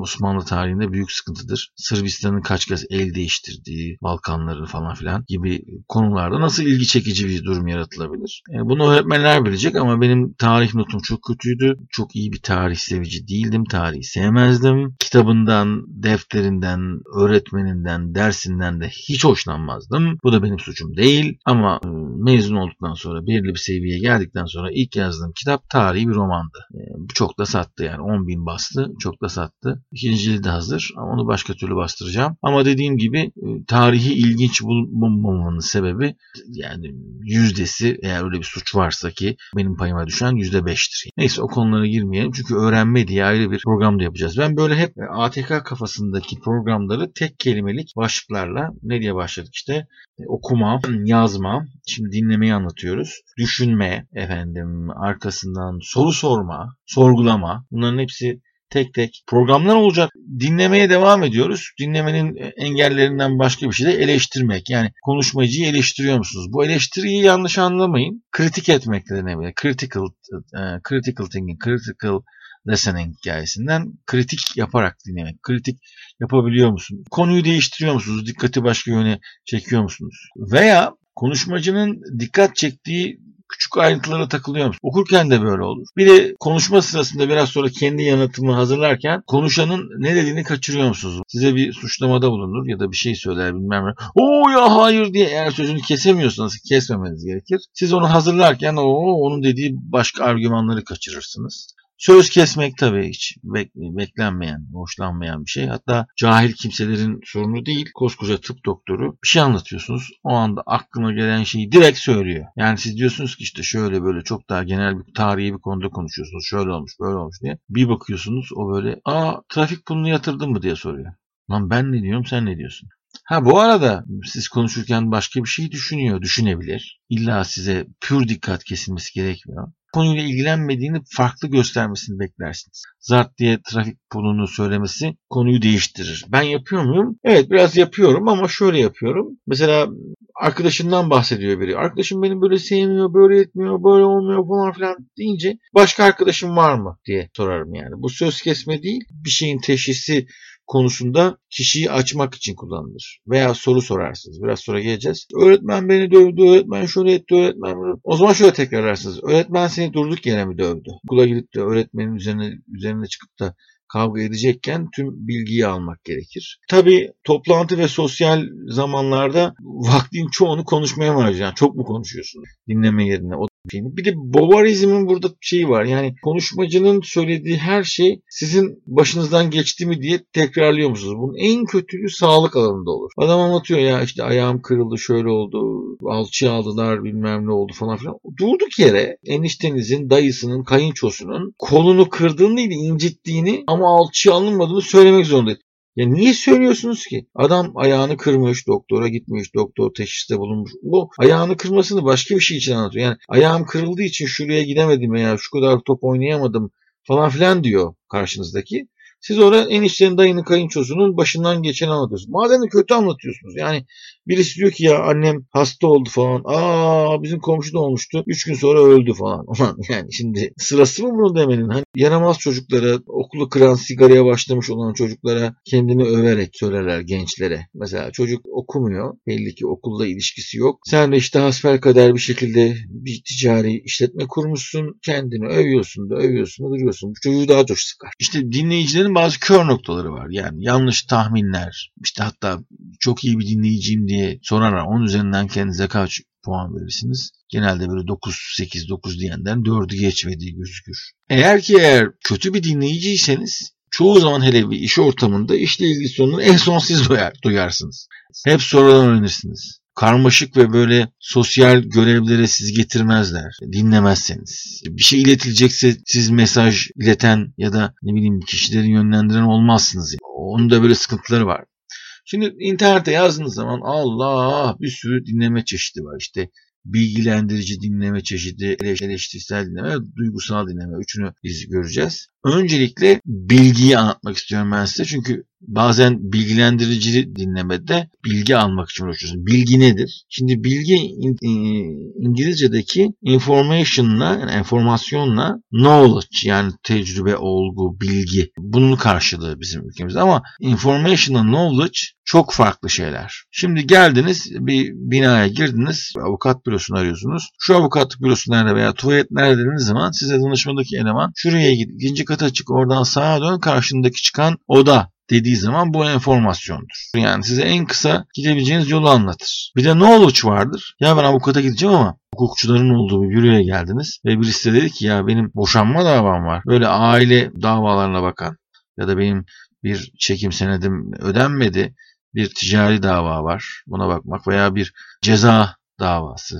Osmanlı 0.00 0.44
tarihinde 0.44 0.92
büyük 0.92 1.12
sıkıntıdır. 1.12 1.72
Sırbistan'ın 1.76 2.40
kaç 2.40 2.66
kez 2.66 2.84
el 2.90 3.14
değiştirdiği, 3.14 3.98
Balkanları 4.02 4.66
falan 4.66 4.94
filan 4.94 5.24
gibi 5.28 5.62
konularda 6.00 6.40
nasıl 6.40 6.62
ilgi 6.62 6.86
çekici 6.86 7.28
bir 7.28 7.44
durum 7.44 7.68
yaratılabilir? 7.68 8.42
E, 8.54 8.58
bunu 8.64 8.92
öğretmenler 8.92 9.44
bilecek 9.44 9.76
ama 9.76 10.00
benim 10.00 10.32
tarih 10.32 10.74
notum 10.74 11.00
çok 11.00 11.22
kötüydü. 11.22 11.76
Çok 11.90 12.16
iyi 12.16 12.32
bir 12.32 12.42
tarih 12.42 12.76
sevici 12.76 13.28
değildim. 13.28 13.64
Tarihi 13.64 14.02
sevmezdim. 14.02 14.94
Kitabından, 14.98 15.84
defterinden, 15.88 17.00
öğretmeninden, 17.16 18.14
dersinden 18.14 18.80
de 18.80 18.88
hiç 18.88 19.24
hoşlanmazdım. 19.24 20.18
Bu 20.24 20.32
da 20.32 20.42
benim 20.42 20.58
suçum 20.58 20.96
değil. 20.96 21.38
Ama 21.44 21.80
e, 21.84 21.88
mezun 22.24 22.56
olduktan 22.56 22.94
sonra, 22.94 23.26
belirli 23.26 23.48
bir 23.48 23.58
seviyeye 23.58 23.98
geldikten 23.98 24.44
sonra 24.44 24.68
ilk 24.72 24.96
yazdığım 24.96 25.32
kitap 25.32 25.70
tarihi 25.70 26.08
bir 26.08 26.14
romandı. 26.14 26.58
E, 26.74 26.80
çok 27.14 27.38
da 27.38 27.46
sattı 27.46 27.84
yani 27.84 28.00
10 28.00 28.26
bin 28.26 28.46
bastı. 28.46 28.92
Çok 29.00 29.22
da 29.22 29.28
sattı. 29.28 29.84
İkinci 29.92 30.18
cildi 30.18 30.48
hazır 30.48 30.92
ama 30.96 31.12
onu 31.12 31.26
başka 31.26 31.54
türlü 31.54 31.76
bastıracağım. 31.76 32.36
Ama 32.42 32.64
dediğim 32.64 32.96
gibi 32.96 33.32
tarihi 33.68 34.12
ilginç 34.14 34.62
bulmamanın 34.62 35.58
sebebi 35.58 35.89
yani 36.46 36.94
yüzdesi 37.22 37.98
eğer 38.02 38.24
öyle 38.24 38.38
bir 38.38 38.44
suç 38.44 38.74
varsa 38.76 39.10
ki 39.10 39.36
benim 39.56 39.76
payıma 39.76 40.06
düşen 40.06 40.36
yüzde 40.36 40.66
beştir. 40.66 41.10
Neyse 41.16 41.42
o 41.42 41.46
konulara 41.46 41.86
girmeyelim 41.86 42.32
çünkü 42.32 42.54
öğrenme 42.54 43.08
diye 43.08 43.24
ayrı 43.24 43.50
bir 43.50 43.60
programda 43.64 44.02
yapacağız. 44.02 44.38
Ben 44.38 44.56
böyle 44.56 44.76
hep 44.76 44.94
ATK 45.10 45.64
kafasındaki 45.64 46.40
programları 46.40 47.12
tek 47.12 47.38
kelimelik 47.38 47.96
başlıklarla 47.96 48.70
ne 48.82 49.00
diye 49.00 49.14
başladık 49.14 49.54
işte 49.54 49.86
e, 50.18 50.22
okuma, 50.26 50.80
yazma, 51.04 51.66
şimdi 51.86 52.12
dinlemeyi 52.12 52.54
anlatıyoruz. 52.54 53.20
Düşünme 53.38 54.06
efendim 54.14 54.90
arkasından 54.90 55.78
soru 55.82 56.12
sorma, 56.12 56.74
sorgulama 56.86 57.66
bunların 57.70 57.98
hepsi 57.98 58.40
tek 58.70 58.94
tek 58.94 59.22
programlar 59.26 59.74
olacak. 59.74 60.10
Dinlemeye 60.40 60.90
devam 60.90 61.22
ediyoruz. 61.22 61.70
Dinlemenin 61.80 62.36
engellerinden 62.56 63.38
başka 63.38 63.66
bir 63.68 63.72
şey 63.72 63.86
de 63.86 63.92
eleştirmek. 63.92 64.70
Yani 64.70 64.92
konuşmacıyı 65.04 65.66
eleştiriyor 65.66 66.18
musunuz? 66.18 66.46
Bu 66.52 66.64
eleştiriyi 66.64 67.22
yanlış 67.22 67.58
anlamayın. 67.58 68.24
Kritik 68.32 68.68
etmek 68.68 69.10
de 69.10 69.16
denebilir. 69.16 69.54
Critical, 69.62 70.04
uh, 70.04 70.78
critical 70.88 71.26
thinking, 71.26 71.64
critical 71.64 72.20
listening 72.68 73.16
hikayesinden 73.16 73.92
kritik 74.06 74.56
yaparak 74.56 74.96
dinlemek. 75.06 75.42
Kritik 75.42 75.78
yapabiliyor 76.20 76.70
musunuz? 76.70 77.04
Konuyu 77.10 77.44
değiştiriyor 77.44 77.94
musunuz? 77.94 78.26
Dikkati 78.26 78.64
başka 78.64 78.90
yöne 78.90 79.20
çekiyor 79.44 79.82
musunuz? 79.82 80.28
Veya 80.36 80.92
konuşmacının 81.14 82.02
dikkat 82.20 82.56
çektiği 82.56 83.20
küçük 83.50 83.78
ayrıntılara 83.78 84.28
takılıyor 84.28 84.66
musun? 84.66 84.80
Okurken 84.82 85.30
de 85.30 85.42
böyle 85.42 85.62
olur. 85.62 85.86
Bir 85.96 86.06
de 86.06 86.34
konuşma 86.40 86.82
sırasında 86.82 87.28
biraz 87.28 87.48
sonra 87.48 87.68
kendi 87.68 88.02
yanıtımı 88.02 88.52
hazırlarken 88.52 89.22
konuşanın 89.26 89.90
ne 89.98 90.14
dediğini 90.14 90.44
kaçırıyor 90.44 90.88
musunuz? 90.88 91.22
Size 91.28 91.54
bir 91.54 91.72
suçlamada 91.72 92.30
bulunur 92.30 92.66
ya 92.66 92.80
da 92.80 92.90
bir 92.90 92.96
şey 92.96 93.14
söyler 93.14 93.54
bilmem 93.54 93.86
ne. 93.86 93.94
Oo 94.14 94.48
ya 94.50 94.76
hayır 94.76 95.12
diye 95.12 95.26
eğer 95.26 95.50
sözünü 95.50 95.80
kesemiyorsanız 95.80 96.58
kesmemeniz 96.68 97.24
gerekir. 97.24 97.60
Siz 97.74 97.92
onu 97.92 98.10
hazırlarken 98.10 98.76
o 98.76 98.82
onun 99.20 99.42
dediği 99.42 99.74
başka 99.74 100.24
argümanları 100.24 100.84
kaçırırsınız. 100.84 101.74
Söz 102.00 102.30
kesmek 102.30 102.78
tabii 102.78 103.08
hiç 103.08 103.36
bek 103.42 103.74
beklenmeyen, 103.74 104.66
hoşlanmayan 104.72 105.44
bir 105.44 105.50
şey. 105.50 105.66
Hatta 105.66 106.06
cahil 106.16 106.52
kimselerin 106.52 107.20
sorunu 107.24 107.66
değil. 107.66 107.90
Koskoca 107.94 108.40
tıp 108.40 108.64
doktoru 108.64 109.12
bir 109.12 109.28
şey 109.28 109.42
anlatıyorsunuz. 109.42 110.10
O 110.24 110.32
anda 110.32 110.62
aklına 110.66 111.12
gelen 111.12 111.44
şeyi 111.44 111.72
direkt 111.72 111.98
söylüyor. 111.98 112.46
Yani 112.56 112.78
siz 112.78 112.96
diyorsunuz 112.96 113.36
ki 113.36 113.42
işte 113.42 113.62
şöyle 113.62 114.02
böyle 114.02 114.24
çok 114.24 114.48
daha 114.48 114.64
genel 114.64 114.98
bir 114.98 115.14
tarihi 115.14 115.54
bir 115.54 115.58
konuda 115.58 115.88
konuşuyorsunuz. 115.88 116.44
Şöyle 116.46 116.70
olmuş 116.70 116.92
böyle 117.00 117.16
olmuş 117.16 117.36
diye. 117.42 117.58
Bir 117.68 117.88
bakıyorsunuz 117.88 118.48
o 118.56 118.72
böyle 118.72 119.00
aa 119.04 119.34
trafik 119.48 119.86
pulunu 119.86 120.08
yatırdın 120.08 120.50
mı 120.50 120.62
diye 120.62 120.76
soruyor. 120.76 121.12
Lan 121.50 121.70
ben 121.70 121.92
ne 121.92 122.02
diyorum 122.02 122.26
sen 122.26 122.46
ne 122.46 122.56
diyorsun? 122.56 122.88
Ha 123.24 123.44
bu 123.44 123.60
arada 123.60 124.04
siz 124.24 124.48
konuşurken 124.48 125.10
başka 125.10 125.44
bir 125.44 125.48
şey 125.48 125.70
düşünüyor, 125.70 126.22
düşünebilir. 126.22 127.00
İlla 127.08 127.44
size 127.44 127.86
pür 128.00 128.28
dikkat 128.28 128.64
kesilmesi 128.64 129.14
gerekmiyor 129.14 129.72
konuyla 129.92 130.22
ilgilenmediğini 130.22 130.98
farklı 131.16 131.48
göstermesini 131.48 132.18
beklersiniz. 132.18 132.82
Zart 133.00 133.38
diye 133.38 133.58
trafik 133.62 133.98
pulunu 134.10 134.48
söylemesi 134.48 135.16
konuyu 135.30 135.62
değiştirir. 135.62 136.24
Ben 136.28 136.42
yapıyor 136.42 136.82
muyum? 136.82 137.18
Evet 137.24 137.50
biraz 137.50 137.76
yapıyorum 137.76 138.28
ama 138.28 138.48
şöyle 138.48 138.78
yapıyorum. 138.78 139.28
Mesela 139.46 139.88
arkadaşından 140.40 141.10
bahsediyor 141.10 141.60
biri. 141.60 141.76
Arkadaşım 141.76 142.22
benim 142.22 142.42
böyle 142.42 142.58
sevmiyor, 142.58 143.14
böyle 143.14 143.40
etmiyor, 143.40 143.84
böyle 143.84 144.04
olmuyor 144.04 144.48
falan 144.48 144.72
filan 144.72 144.96
deyince 145.18 145.58
başka 145.74 146.04
arkadaşım 146.04 146.56
var 146.56 146.74
mı 146.74 146.98
diye 147.06 147.30
sorarım 147.36 147.74
yani. 147.74 147.92
Bu 147.96 148.08
söz 148.08 148.42
kesme 148.42 148.82
değil 148.82 149.04
bir 149.10 149.30
şeyin 149.30 149.58
teşhisi 149.58 150.26
konusunda 150.70 151.38
kişiyi 151.50 151.90
açmak 151.90 152.34
için 152.34 152.54
kullanılır. 152.54 153.20
Veya 153.28 153.54
soru 153.54 153.82
sorarsınız. 153.82 154.42
Biraz 154.42 154.60
sonra 154.60 154.80
geleceğiz. 154.80 155.26
Öğretmen 155.42 155.88
beni 155.88 156.10
dövdü, 156.10 156.42
öğretmen 156.42 156.86
şöyle 156.86 157.12
etti, 157.12 157.34
öğretmen 157.34 157.76
O 158.02 158.16
zaman 158.16 158.32
şöyle 158.32 158.52
tekrarlarsınız. 158.52 159.24
Öğretmen 159.24 159.66
seni 159.66 159.92
durduk 159.92 160.26
yere 160.26 160.44
mi 160.44 160.58
dövdü? 160.58 160.90
Okula 161.04 161.26
gidip 161.26 161.54
de 161.54 161.60
öğretmenin 161.60 162.14
üzerine, 162.14 162.52
üzerine 162.76 163.06
çıkıp 163.06 163.38
da 163.40 163.54
kavga 163.92 164.22
edecekken 164.22 164.88
tüm 164.96 165.28
bilgiyi 165.28 165.66
almak 165.66 166.04
gerekir. 166.04 166.58
Tabi 166.68 167.12
toplantı 167.24 167.78
ve 167.78 167.88
sosyal 167.88 168.42
zamanlarda 168.66 169.54
vaktin 169.62 170.28
çoğunu 170.28 170.64
konuşmaya 170.64 171.12
mı 171.12 171.20
harcayacaksın? 171.20 171.54
Çok 171.54 171.76
mu 171.76 171.84
konuşuyorsun? 171.84 172.42
Dinleme 172.68 173.06
yerine. 173.06 173.36
O 173.36 173.49
bir 173.72 174.04
de 174.04 174.12
Bovarizm'in 174.16 175.08
burada 175.08 175.28
şeyi 175.40 175.68
var. 175.68 175.84
Yani 175.84 176.14
konuşmacının 176.22 177.00
söylediği 177.04 177.56
her 177.56 177.84
şey 177.84 178.20
sizin 178.28 178.82
başınızdan 178.86 179.50
geçti 179.50 179.86
mi 179.86 180.02
diye 180.02 180.20
tekrarlıyor 180.32 180.90
musunuz? 180.90 181.14
Bunun 181.18 181.34
en 181.38 181.64
kötülüğü 181.64 182.10
sağlık 182.10 182.56
alanında 182.56 182.90
olur. 182.90 183.10
Adam 183.18 183.40
anlatıyor 183.40 183.80
ya 183.80 184.02
işte 184.02 184.22
ayağım 184.22 184.62
kırıldı 184.62 184.98
şöyle 184.98 185.28
oldu 185.28 185.80
alçı 186.06 186.52
aldılar 186.52 187.04
bilmem 187.04 187.46
ne 187.46 187.52
oldu 187.52 187.72
falan 187.74 187.96
filan. 187.96 188.18
Durduk 188.38 188.78
yere 188.78 189.16
eniştenizin 189.26 190.10
dayısının 190.10 190.64
kayınçosunun 190.64 191.54
kolunu 191.58 192.08
kırdığını 192.08 192.56
değil 192.56 192.70
incittiğini 192.70 193.64
ama 193.66 193.98
alçıya 193.98 194.34
alınmadığını 194.34 194.82
söylemek 194.82 195.26
zorunda. 195.26 195.50
Ya 195.96 196.06
niye 196.06 196.34
söylüyorsunuz 196.34 197.06
ki? 197.06 197.26
Adam 197.34 197.72
ayağını 197.76 198.16
kırmış, 198.16 198.66
doktora 198.66 199.08
gitmiş, 199.08 199.54
doktor 199.54 199.94
teşhiste 199.94 200.38
bulunmuş. 200.38 200.72
Bu 200.82 201.10
ayağını 201.18 201.56
kırmasını 201.56 202.04
başka 202.04 202.34
bir 202.34 202.40
şey 202.40 202.56
için 202.56 202.72
anlatıyor. 202.74 203.04
Yani 203.04 203.16
ayağım 203.28 203.66
kırıldığı 203.66 204.02
için 204.02 204.26
şuraya 204.26 204.62
gidemedim 204.62 205.12
veya 205.12 205.36
şu 205.38 205.50
kadar 205.50 205.80
top 205.86 206.04
oynayamadım 206.04 206.70
falan 207.02 207.30
filan 207.30 207.64
diyor 207.64 207.94
karşınızdaki. 208.08 208.88
Siz 209.20 209.38
orada 209.38 209.70
eniştenin 209.70 210.18
dayının 210.18 210.42
kayınçosunun 210.42 211.16
başından 211.16 211.62
geçen 211.62 211.88
anlatıyorsunuz. 211.88 212.30
Madem 212.30 212.62
de 212.62 212.68
kötü 212.68 212.94
anlatıyorsunuz. 212.94 213.54
Yani 213.56 213.84
birisi 214.28 214.56
diyor 214.56 214.70
ki 214.70 214.84
ya 214.84 215.02
annem 215.02 215.46
hasta 215.50 215.86
oldu 215.86 216.08
falan. 216.12 216.42
Aa 216.44 217.22
bizim 217.22 217.40
komşu 217.40 217.72
da 217.72 217.78
olmuştu. 217.78 218.24
Üç 218.26 218.44
gün 218.44 218.54
sonra 218.54 218.80
öldü 218.80 219.12
falan. 219.14 219.46
yani 219.88 220.12
şimdi 220.12 220.52
sırası 220.58 221.02
mı 221.02 221.10
bunu 221.12 221.36
demenin? 221.36 221.68
Hani 221.68 221.84
yaramaz 221.96 222.38
çocuklara, 222.38 222.98
okulu 223.06 223.48
kıran 223.48 223.74
sigaraya 223.74 224.24
başlamış 224.24 224.70
olan 224.70 224.92
çocuklara 224.92 225.54
kendini 225.64 226.04
överek 226.04 226.50
söylerler 226.52 227.00
gençlere. 227.00 227.66
Mesela 227.74 228.10
çocuk 228.10 228.46
okumuyor. 228.46 229.14
Belli 229.26 229.54
ki 229.54 229.66
okulda 229.66 230.06
ilişkisi 230.06 230.58
yok. 230.58 230.78
Sen 230.84 231.12
de 231.12 231.16
işte 231.16 231.38
hasbelkader 231.38 232.14
bir 232.14 232.20
şekilde 232.20 232.74
bir 232.88 233.22
ticari 233.28 233.82
işletme 233.84 234.26
kurmuşsun. 234.28 234.98
Kendini 235.04 235.46
övüyorsun 235.46 236.10
da 236.10 236.14
övüyorsun 236.14 236.66
da 236.66 236.70
duruyorsun. 236.70 237.10
Bu 237.10 237.14
çocuğu 237.22 237.48
daha 237.48 237.66
çok 237.66 237.78
sıkar. 237.78 238.10
İşte 238.18 238.52
dinleyicilerin 238.52 239.09
dinleyicilerin 239.10 239.14
bazı 239.14 239.40
kör 239.40 239.66
noktaları 239.66 240.12
var. 240.12 240.26
Yani 240.30 240.64
yanlış 240.64 241.02
tahminler, 241.02 241.92
işte 242.02 242.22
hatta 242.22 242.60
çok 243.00 243.24
iyi 243.24 243.38
bir 243.38 243.46
dinleyiciyim 243.46 244.08
diye 244.08 244.38
sorarlar. 244.42 244.84
Onun 244.86 245.04
üzerinden 245.04 245.48
kendinize 245.48 245.88
kaç 245.88 246.20
puan 246.44 246.74
verirsiniz? 246.74 247.30
Genelde 247.48 247.88
böyle 247.88 248.08
9, 248.08 248.36
8, 248.56 248.88
9 248.88 249.20
diyenden 249.20 249.58
4'ü 249.58 249.96
geçmediği 249.96 250.54
gözükür. 250.54 251.12
Eğer 251.28 251.60
ki 251.60 251.76
eğer 251.80 252.08
kötü 252.24 252.54
bir 252.54 252.62
dinleyiciyseniz 252.62 253.72
çoğu 253.90 254.20
zaman 254.20 254.42
hele 254.42 254.70
bir 254.70 254.78
iş 254.78 254.98
ortamında 254.98 255.56
işle 255.56 255.86
ilgili 255.86 256.08
sorunları 256.08 256.42
en 256.42 256.56
son 256.56 256.78
siz 256.78 257.08
duyar, 257.08 257.32
duyarsınız. 257.44 258.08
Hep 258.46 258.62
sonradan 258.62 259.06
öğrenirsiniz 259.06 259.80
karmaşık 260.00 260.56
ve 260.56 260.72
böyle 260.72 261.08
sosyal 261.18 261.82
görevlere 261.82 262.46
siz 262.46 262.72
getirmezler. 262.72 263.52
Dinlemezseniz. 263.72 264.82
Bir 264.86 265.02
şey 265.02 265.22
iletilecekse 265.22 265.96
siz 266.06 266.30
mesaj 266.30 266.86
ileten 266.96 267.54
ya 267.58 267.72
da 267.72 267.94
ne 268.02 268.14
bileyim 268.14 268.40
kişilerin 268.40 268.90
yönlendiren 268.90 269.42
olmazsınız. 269.42 270.16
Onun 270.36 270.70
da 270.70 270.82
böyle 270.82 270.94
sıkıntıları 270.94 271.46
var. 271.46 271.64
Şimdi 272.24 272.54
internete 272.60 273.12
yazdığınız 273.12 273.54
zaman 273.54 273.80
Allah 273.82 274.76
bir 274.80 274.90
sürü 274.90 275.26
dinleme 275.26 275.64
çeşidi 275.64 276.04
var. 276.04 276.16
İşte 276.20 276.50
bilgilendirici 276.84 277.80
dinleme 277.80 278.22
çeşidi, 278.22 278.76
eleştirisel 278.82 279.66
dinleme, 279.66 279.94
duygusal 280.16 280.66
dinleme. 280.66 280.98
Üçünü 281.02 281.32
biz 281.44 281.68
göreceğiz. 281.68 282.26
Öncelikle 282.44 283.20
bilgiyi 283.26 283.98
anlatmak 283.98 284.36
istiyorum 284.36 284.72
ben 284.72 284.84
size. 284.84 285.04
Çünkü 285.04 285.44
bazen 285.60 286.32
bilgilendirici 286.32 287.36
dinlemede 287.36 288.08
bilgi 288.24 288.56
almak 288.56 288.90
için 288.90 289.04
uğraşıyorsun. 289.04 289.46
Bilgi 289.46 289.80
nedir? 289.80 290.24
Şimdi 290.28 290.64
bilgi 290.64 290.94
İngilizce'deki 292.18 293.08
information'la 293.22 294.24
yani 294.40 294.50
enformasyonla 294.50 295.56
knowledge 295.70 296.38
yani 296.44 296.72
tecrübe, 296.82 297.36
olgu, 297.36 298.00
bilgi 298.00 298.50
bunun 298.58 298.96
karşılığı 298.96 299.60
bizim 299.60 299.88
ülkemizde 299.88 300.20
ama 300.20 300.42
information'la 300.60 301.42
knowledge 301.42 301.98
çok 302.24 302.52
farklı 302.52 302.90
şeyler. 302.90 303.34
Şimdi 303.50 303.86
geldiniz 303.86 304.46
bir 304.50 304.90
binaya 304.94 305.46
girdiniz 305.46 306.12
avukat 306.26 306.66
bürosunu 306.66 306.98
arıyorsunuz. 306.98 307.48
Şu 307.58 307.76
avukat 307.76 308.20
bürosu 308.20 308.52
nerede 308.52 308.74
veya 308.74 308.92
tuvalet 308.92 309.30
nerede 309.30 309.58
dediğiniz 309.58 309.84
zaman 309.84 310.10
size 310.10 310.40
danışmadaki 310.40 310.96
eleman 310.96 311.32
şuraya 311.36 311.74
git 311.74 312.00
ikinci 312.30 312.38
kata 312.38 312.52
çık 312.52 312.70
oradan 312.70 313.02
sağa 313.02 313.40
dön 313.40 313.58
karşındaki 313.58 314.22
çıkan 314.22 314.56
oda 314.68 315.10
dediği 315.30 315.56
zaman 315.56 315.94
bu 315.94 316.04
enformasyondur. 316.04 317.10
Yani 317.16 317.44
size 317.44 317.62
en 317.62 317.86
kısa 317.86 318.26
gidebileceğiniz 318.34 318.90
yolu 318.90 319.08
anlatır. 319.08 319.72
Bir 319.76 319.84
de 319.84 319.92
knowledge 319.92 320.48
vardır. 320.48 320.94
Ya 321.00 321.16
ben 321.16 321.24
avukata 321.24 321.60
gideceğim 321.60 321.94
ama 321.94 322.16
hukukçuların 322.34 322.90
olduğu 322.90 323.22
bir 323.22 323.36
büroya 323.36 323.62
geldiniz 323.62 324.20
ve 324.24 324.40
birisi 324.40 324.72
de 324.72 324.76
dedi 324.76 324.90
ki 324.90 325.06
ya 325.06 325.26
benim 325.26 325.50
boşanma 325.54 326.04
davam 326.04 326.44
var. 326.44 326.62
Böyle 326.66 326.86
aile 326.88 327.50
davalarına 327.62 328.22
bakan 328.22 328.56
ya 328.98 329.08
da 329.08 329.18
benim 329.18 329.44
bir 329.84 330.12
çekim 330.18 330.52
senedim 330.52 331.12
ödenmedi 331.18 331.94
bir 332.34 332.54
ticari 332.54 333.02
dava 333.02 333.44
var. 333.44 333.82
Buna 333.86 334.08
bakmak 334.08 334.48
veya 334.48 334.74
bir 334.74 334.92
ceza 335.22 335.76
davası, 336.00 336.58